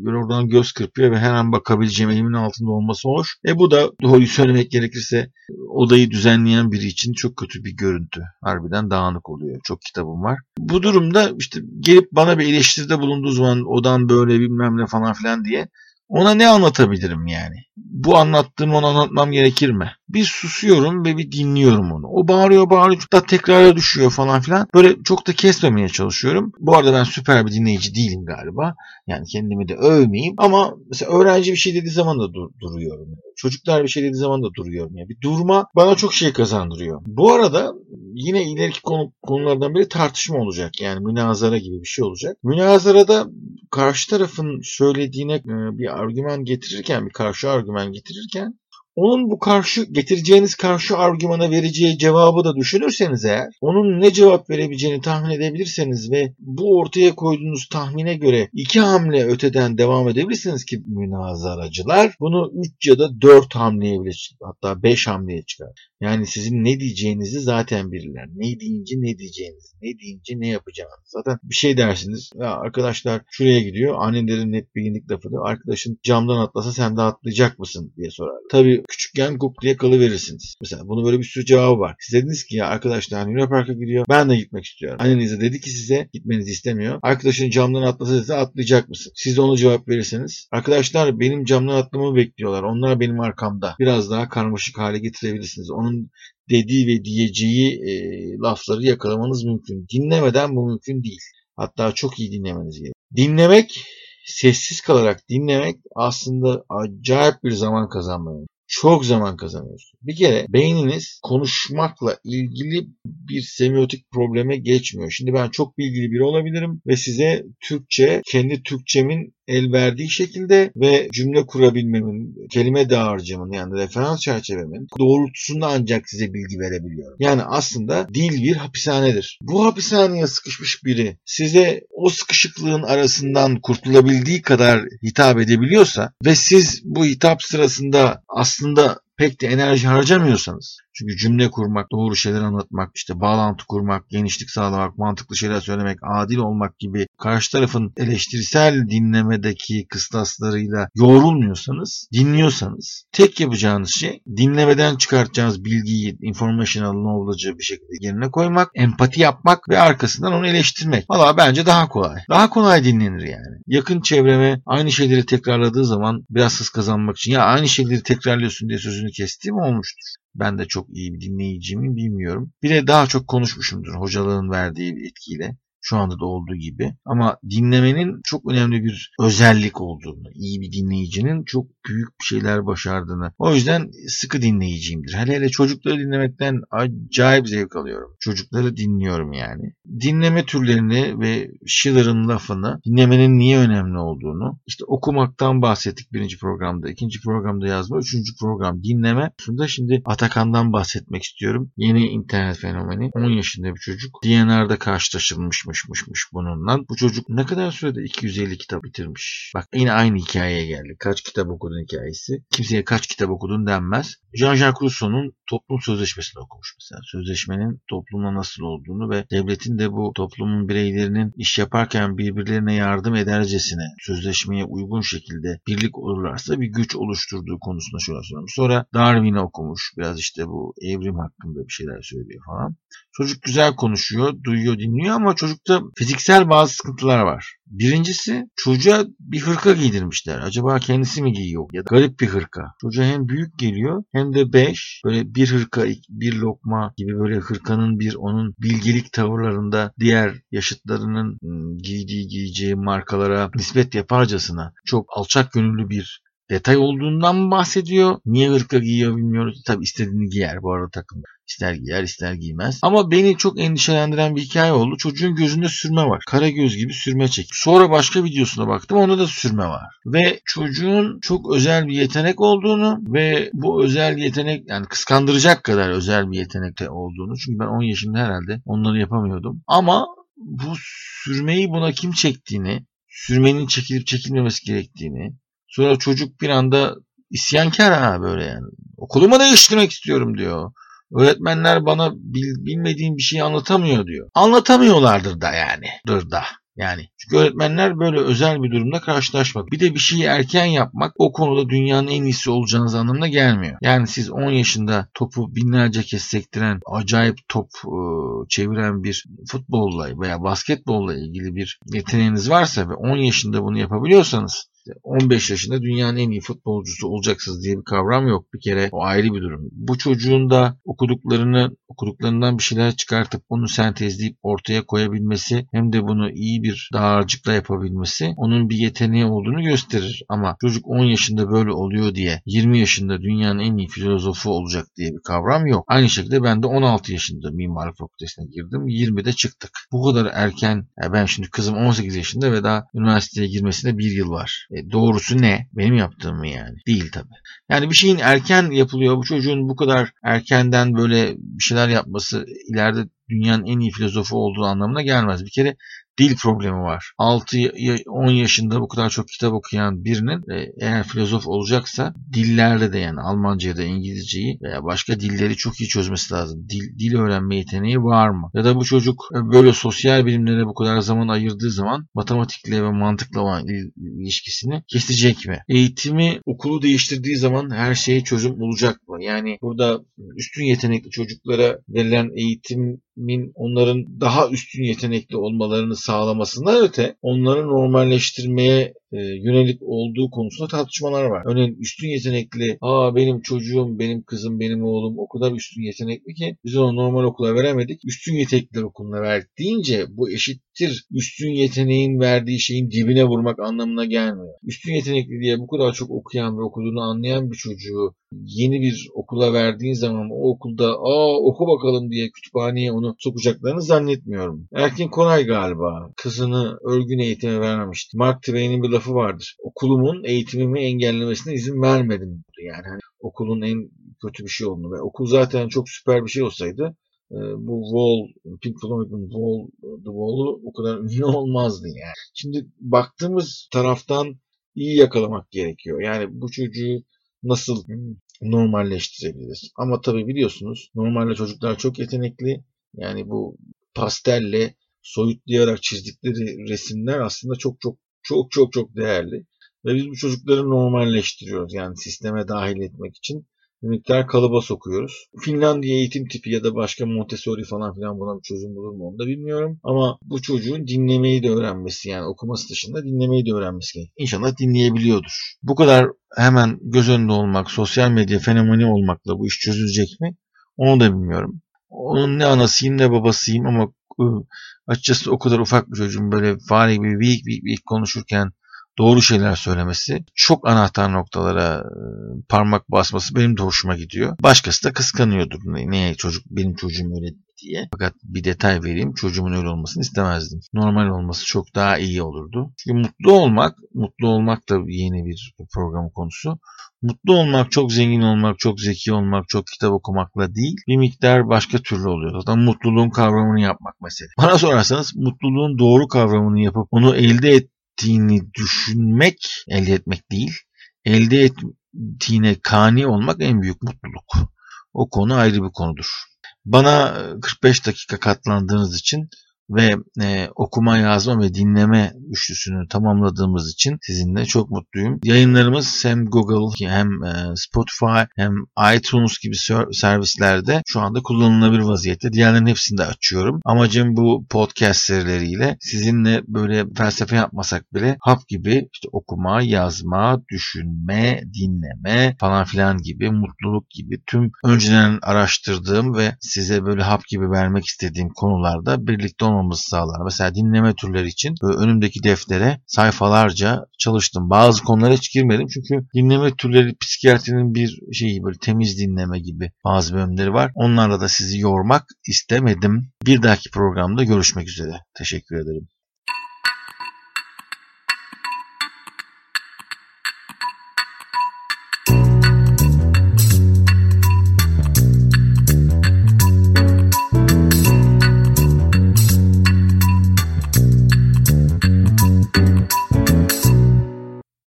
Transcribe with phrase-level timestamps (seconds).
[0.05, 3.37] böyle oradan göz kırpıyor ve her an bakabileceğim elimin altında olması hoş.
[3.49, 5.31] E bu da doğruyu söylemek gerekirse
[5.69, 8.06] odayı düzenleyen biri için çok kötü bir görüntü.
[8.41, 9.61] Harbiden dağınık oluyor.
[9.65, 10.39] Çok kitabım var.
[10.59, 15.45] Bu durumda işte gelip bana bir eleştiride bulunduğu zaman odan böyle bilmem ne falan filan
[15.45, 15.69] diye
[16.09, 17.57] ona ne anlatabilirim yani?
[17.77, 19.93] Bu anlattığımı ona anlatmam gerekir mi?
[20.09, 22.07] Bir susuyorum ve bir dinliyorum onu.
[22.07, 24.69] O bağırıyor bağırıyor da tekrara düşüyor falan filan.
[24.75, 26.53] Böyle çok da kesmemeye çalışıyorum.
[26.61, 28.75] Bu arada ben süper bir dinleyici değilim galiba.
[29.07, 30.35] Yani kendimi de övmeyeyim.
[30.39, 33.09] Ama mesela öğrenci bir şey dediği zaman da dur- duruyorum.
[33.37, 34.97] Çocuklar bir şey dediği zaman da duruyorum.
[34.97, 37.03] Yani bir durma bana çok şey kazandırıyor.
[37.07, 37.73] Bu arada
[38.15, 40.81] yine ileriki konu, konulardan biri tartışma olacak.
[40.81, 42.37] Yani münazara gibi bir şey olacak.
[42.43, 43.27] Münazarada
[43.71, 45.45] karşı tarafın söylediğine
[45.79, 48.59] bir argüman getirirken, bir karşı argüman getirirken
[48.97, 55.01] onun bu karşı getireceğiniz karşı argümana vereceği cevabı da düşünürseniz eğer, onun ne cevap verebileceğini
[55.01, 62.15] tahmin edebilirseniz ve bu ortaya koyduğunuz tahmine göre iki hamle öteden devam edebilirsiniz ki münazaracılar
[62.21, 64.11] bunu 3 ya da 4 hamleye bile
[64.43, 65.69] hatta 5 hamleye çıkar.
[66.01, 68.29] Yani sizin ne diyeceğinizi zaten bilirler.
[68.35, 70.97] Ne deyince ne diyeceğinizi, ne deyince ne yapacağınızı.
[71.07, 72.31] Zaten bir şey dersiniz.
[72.35, 73.95] Ya arkadaşlar şuraya gidiyor.
[73.99, 75.39] Annelerin net bilindik lafıdır.
[75.45, 78.37] Arkadaşın camdan atlasa sen de atlayacak mısın diye sorar.
[78.51, 80.55] Tabii küçükken guk diye kalıverirsiniz.
[80.63, 81.97] Mesela bunun böyle bir sürü cevabı var.
[82.01, 84.07] Siz dediniz ki ya arkadaşlar Luna Park'a gidiyor.
[84.09, 84.99] Ben de gitmek istiyorum.
[85.01, 86.99] Anneniz de dedi ki size gitmenizi istemiyor.
[87.03, 89.13] Arkadaşın camdan atlasa size atlayacak mısın?
[89.15, 90.49] Siz de ona cevap verirseniz.
[90.53, 92.63] Arkadaşlar benim camdan atlamamı bekliyorlar.
[92.63, 93.75] Onlar benim arkamda.
[93.79, 95.71] Biraz daha karmaşık hale getirebilirsiniz.
[95.71, 96.11] Onun
[96.51, 97.93] dediği ve diyeceği e,
[98.39, 99.87] lafları yakalamanız mümkün.
[99.93, 101.21] Dinlemeden bu mümkün değil.
[101.57, 102.95] Hatta çok iyi dinlemeniz gerekiyor.
[103.17, 103.85] Dinlemek,
[104.27, 109.99] sessiz kalarak dinlemek aslında acayip bir zaman kazanmıyor çok zaman kazanıyorsun.
[110.03, 115.11] Bir kere beyniniz konuşmakla ilgili bir semiotik probleme geçmiyor.
[115.11, 121.09] Şimdi ben çok bilgili biri olabilirim ve size Türkçe, kendi Türkçemin el verdiği şekilde ve
[121.13, 127.17] cümle kurabilmemin, kelime dağarcığımın yani referans çerçevemin doğrultusunda ancak size bilgi verebiliyorum.
[127.19, 129.39] Yani aslında dil bir hapishanedir.
[129.43, 137.05] Bu hapishaneye sıkışmış biri size o sıkışıklığın arasından kurtulabildiği kadar hitap edebiliyorsa ve siz bu
[137.05, 143.65] hitap sırasında aslında pek de enerji harcamıyorsanız çünkü cümle kurmak, doğru şeyler anlatmak, işte bağlantı
[143.67, 152.09] kurmak, genişlik sağlamak, mantıklı şeyler söylemek, adil olmak gibi karşı tarafın eleştirisel dinlemedeki kıstaslarıyla yoğrulmuyorsanız,
[152.13, 159.69] dinliyorsanız tek yapacağınız şey dinlemeden çıkartacağınız bilgiyi informational knowledge'ı bir şekilde yerine koymak, empati yapmak
[159.69, 161.11] ve arkasından onu eleştirmek.
[161.11, 162.21] Valla bence daha kolay.
[162.31, 163.57] Daha kolay dinlenir yani.
[163.67, 168.79] Yakın çevreme aynı şeyleri tekrarladığı zaman biraz hız kazanmak için ya aynı şeyleri tekrarlıyorsun diye
[168.79, 170.15] sözünü kestiğim olmuştur.
[170.35, 172.53] Ben de çok iyi bir dinleyiciyim bilmiyorum.
[172.63, 175.57] Bir de daha çok konuşmuşumdur hocalığın verdiği etkiyle
[175.89, 176.95] şu anda da olduğu gibi.
[177.05, 183.33] Ama dinlemenin çok önemli bir özellik olduğunu, iyi bir dinleyicinin çok büyük şeyler başardığını.
[183.39, 185.15] O yüzden sıkı dinleyiciyimdir.
[185.15, 188.17] Hele hele çocukları dinlemekten acayip zevk alıyorum.
[188.21, 189.73] Çocukları dinliyorum yani.
[190.01, 197.21] Dinleme türlerini ve Schiller'ın lafını, dinlemenin niye önemli olduğunu, işte okumaktan bahsettik birinci programda, ikinci
[197.21, 199.31] programda yazma, üçüncü program dinleme.
[199.41, 201.73] Şunda şimdi Atakan'dan bahsetmek istiyorum.
[201.77, 203.11] Yeni internet fenomeni.
[203.15, 204.21] 10 yaşında bir çocuk.
[204.25, 206.79] DNR'da karşılaşılmışmış konuşmuşmuş bununla.
[206.89, 209.53] Bu çocuk ne kadar sürede 250 kitap bitirmiş.
[209.55, 210.97] Bak yine aynı hikayeye geldi.
[210.99, 212.45] Kaç kitap okudun hikayesi.
[212.51, 214.15] Kimseye kaç kitap okudun denmez.
[214.35, 217.01] Jean-Jacques Rousseau'nun toplum sözleşmesini okumuş mesela.
[217.05, 223.85] Sözleşmenin toplumla nasıl olduğunu ve devletin de bu toplumun bireylerinin iş yaparken birbirlerine yardım edercesine
[224.01, 228.55] sözleşmeye uygun şekilde birlik olurlarsa bir güç oluşturduğu konusunda şöyle söylemiş.
[228.55, 229.93] Sonra Darwin'i okumuş.
[229.99, 232.77] Biraz işte bu evrim hakkında bir şeyler söylüyor falan.
[233.17, 237.57] Çocuk güzel konuşuyor, duyuyor, dinliyor ama çocukta fiziksel bazı sıkıntılar var.
[237.67, 240.39] Birincisi çocuğa bir hırka giydirmişler.
[240.39, 241.69] Acaba kendisi mi giyiyor?
[241.73, 242.63] Ya da garip bir hırka.
[242.81, 245.03] Çocuğa hem büyük geliyor hem de beş.
[245.05, 251.79] Böyle bir hırka, bir lokma gibi böyle hırkanın bir onun bilgelik tavırlarında diğer yaşıtlarının ıı,
[251.79, 258.19] giydiği giyeceği markalara nispet yaparcasına çok alçak gönüllü bir detay olduğundan bahsediyor.
[258.27, 259.63] Niye hırka giyiyor bilmiyoruz.
[259.67, 261.27] Tabi istediğini giyer bu arada takımda.
[261.49, 262.79] İster giyer ister giymez.
[262.83, 264.97] Ama beni çok endişelendiren bir hikaye oldu.
[264.97, 266.23] Çocuğun gözünde sürme var.
[266.27, 267.49] Kara göz gibi sürme çek.
[267.53, 268.99] Sonra başka videosuna baktım.
[268.99, 269.83] Onda da sürme var.
[270.07, 276.31] Ve çocuğun çok özel bir yetenek olduğunu ve bu özel yetenek yani kıskandıracak kadar özel
[276.31, 277.37] bir yetenekte olduğunu.
[277.37, 279.63] Çünkü ben 10 yaşında herhalde onları yapamıyordum.
[279.67, 280.07] Ama
[280.37, 280.73] bu
[281.25, 285.33] sürmeyi buna kim çektiğini, sürmenin çekilip çekilmemesi gerektiğini,
[285.69, 286.95] Sonra çocuk bir anda
[287.31, 288.67] isyankar ha böyle yani.
[288.97, 290.73] Okulumu değiştirmek istiyorum diyor.
[291.15, 294.29] Öğretmenler bana bil, bilmediğim bir şeyi anlatamıyor diyor.
[294.35, 295.87] Anlatamıyorlardır da yani.
[296.07, 296.43] Dır da.
[296.77, 299.67] Yani çünkü öğretmenler böyle özel bir durumda karşılaşmadı.
[299.71, 303.79] Bir de bir şeyi erken yapmak o konuda dünyanın en iyisi olacağınız anlamına gelmiyor.
[303.83, 307.99] Yani siz 10 yaşında topu binlerce kez sektiren, acayip top e,
[308.49, 314.67] çeviren bir futbolla veya basketbolla ilgili bir yeteneğiniz varsa ve 10 yaşında bunu yapabiliyorsanız
[315.03, 318.47] 15 yaşında dünyanın en iyi futbolcusu olacaksınız diye bir kavram yok.
[318.55, 319.69] Bir kere o ayrı bir durum.
[319.73, 326.31] Bu çocuğun da okuduklarını okuduklarından bir şeyler çıkartıp onu sentezleyip ortaya koyabilmesi hem de bunu
[326.31, 330.25] iyi bir dağarcıkla yapabilmesi onun bir yeteneği olduğunu gösterir.
[330.29, 335.11] Ama çocuk 10 yaşında böyle oluyor diye 20 yaşında dünyanın en iyi filozofu olacak diye
[335.13, 335.85] bir kavram yok.
[335.89, 338.89] Aynı şekilde ben de 16 yaşında mimarlık fakültesine girdim.
[338.89, 339.71] 20'de çıktık.
[339.93, 344.69] Bu kadar erken ben şimdi kızım 18 yaşında ve daha üniversiteye girmesine bir yıl var.
[344.77, 345.69] E, doğrusu ne?
[345.73, 346.77] Benim yaptığım mı yani?
[346.87, 347.35] Değil tabii.
[347.71, 349.17] Yani bir şeyin erken yapılıyor.
[349.17, 354.65] Bu çocuğun bu kadar erkenden böyle bir şeyler yapması ileride dünyanın en iyi filozofu olduğu
[354.65, 355.45] anlamına gelmez.
[355.45, 355.77] Bir kere
[356.19, 357.13] dil problemi var.
[357.19, 363.21] 6-10 yaşında bu kadar çok kitap okuyan birinin e, eğer filozof olacaksa dillerde de yani
[363.21, 366.69] Almanca ya da İngilizceyi veya başka dilleri çok iyi çözmesi lazım.
[366.69, 368.51] Dil, dil öğrenme yeteneği var mı?
[368.55, 372.91] Ya da bu çocuk e, böyle sosyal bilimlere bu kadar zaman ayırdığı zaman matematikle ve
[372.91, 373.67] mantıkla olan
[374.21, 375.59] ilişkisini kesecek mi?
[375.69, 379.25] Eğitimi okulu değiştirdiği zaman her şeye çözüm bulacak mı?
[379.25, 380.01] Yani burada
[380.37, 389.19] üstün yetenekli çocuklara verilen eğitimin onların daha üstün yetenekli olmalarını sağlamasından öte onları normalleştirmeye e,
[389.19, 391.43] yönelik olduğu konusunda tartışmalar var.
[391.47, 396.57] Örneğin üstün yetenekli, aa benim çocuğum, benim kızım, benim oğlum o kadar üstün yetenekli ki
[396.65, 398.05] biz onu normal okula veremedik.
[398.05, 404.55] Üstün yetenekliler okuluna verdik deyince bu eşittir üstün yeteneğin verdiği şeyin dibine vurmak anlamına gelmiyor.
[404.63, 409.53] Üstün yetenekli diye bu kadar çok okuyan ve okuduğunu anlayan bir çocuğu yeni bir okula
[409.53, 414.69] verdiğin zaman o okulda aa oku bakalım diye kütüphaneye onu sokacaklarını zannetmiyorum.
[414.75, 418.17] Erkin Koray galiba kızını örgün eğitime vermemişti.
[418.17, 419.57] Mark Twain'in bir lafı vardır.
[419.63, 422.45] Okulumun eğitimimi engellemesine izin vermedim.
[422.65, 423.91] Yani hani okulun en
[424.23, 426.97] kötü bir şey olduğunu ve okul zaten çok süper bir şey olsaydı
[427.31, 432.15] e, bu Wall, Pink Floyd'un Wall, The Wall'u o kadar ünlü olmazdı yani.
[432.35, 434.37] Şimdi baktığımız taraftan
[434.75, 436.03] iyi yakalamak gerekiyor.
[436.03, 437.05] Yani bu çocuğu
[437.43, 437.85] nasıl
[438.43, 439.71] normalleştirebiliriz.
[439.77, 442.65] Ama tabii biliyorsunuz normalde çocuklar çok yetenekli.
[442.95, 443.59] Yani bu
[443.95, 449.47] pastelle soyutlayarak çizdikleri resimler aslında çok çok çok çok çok değerli.
[449.85, 451.75] Ve biz bu çocukları normalleştiriyoruz.
[451.75, 453.47] Yani sisteme dahil etmek için
[453.83, 455.27] bir miktar kalıba sokuyoruz.
[455.41, 459.19] Finlandiya eğitim tipi ya da başka Montessori falan filan buna bir çözüm bulur mu onu
[459.19, 459.81] da bilmiyorum.
[459.83, 464.15] Ama bu çocuğun dinlemeyi de öğrenmesi yani okuması dışında dinlemeyi de öğrenmesi gerekiyor.
[464.19, 465.55] İnşallah dinleyebiliyordur.
[465.63, 470.37] Bu kadar hemen göz önünde olmak, sosyal medya fenomeni olmakla bu iş çözülecek mi?
[470.77, 471.61] Onu da bilmiyorum.
[471.89, 473.93] Onun ne anasıyım ne babasıyım ama
[474.87, 478.53] açıkçası o kadar ufak bir çocuğun böyle fare gibi büyük büyük büyük konuşurken
[478.99, 481.85] doğru şeyler söylemesi, çok anahtar noktalara
[482.49, 484.37] parmak basması benim de hoşuma gidiyor.
[484.43, 485.59] Başkası da kıskanıyordur.
[485.65, 487.89] Niye çocuk benim çocuğum öyle diye.
[487.93, 489.15] Fakat bir detay vereyim.
[489.15, 490.61] Çocuğumun öyle olmasını istemezdim.
[490.75, 492.73] Normal olması çok daha iyi olurdu.
[492.77, 496.59] Çünkü mutlu olmak, mutlu olmak da yeni bir program konusu.
[497.03, 501.79] Mutlu olmak, çok zengin olmak, çok zeki olmak, çok kitap okumakla değil, bir miktar başka
[501.79, 502.41] türlü oluyor.
[502.41, 504.29] Zaten mutluluğun kavramını yapmak mesele.
[504.39, 510.53] Bana sorarsanız mutluluğun doğru kavramını yapıp onu elde et ettiğini düşünmek, elde etmek değil,
[511.05, 514.51] elde ettiğine kani olmak en büyük mutluluk.
[514.93, 516.07] O konu ayrı bir konudur.
[516.67, 519.31] Bana 45 dakika katlandığınız için
[519.71, 525.21] ve e, okuma, yazma ve dinleme üçlüsünü tamamladığımız için sizinle çok mutluyum.
[525.25, 528.53] Yayınlarımız hem Google hem e, Spotify hem
[528.97, 529.57] iTunes gibi
[529.93, 532.33] servislerde şu anda kullanılabilir vaziyette.
[532.33, 533.61] Diğerlerinin hepsini de açıyorum.
[533.65, 541.43] Amacım bu podcast serileriyle sizinle böyle felsefe yapmasak bile hap gibi işte okuma, yazma, düşünme,
[541.55, 547.87] dinleme falan filan gibi mutluluk gibi tüm önceden araştırdığım ve size böyle hap gibi vermek
[547.87, 550.25] istediğim konularda birlikte olmamız olmamızı sağlar.
[550.25, 554.51] Mesela dinleme türleri için önümdeki deftere sayfalarca çalıştım.
[554.51, 560.15] Bazı konulara hiç girmedim çünkü dinleme türleri psikiyatrinin bir şeyi böyle temiz dinleme gibi bazı
[560.15, 560.71] bölümleri var.
[560.75, 563.13] Onlarla da sizi yormak istemedim.
[563.27, 564.93] Bir dahaki programda görüşmek üzere.
[565.19, 565.89] Teşekkür ederim.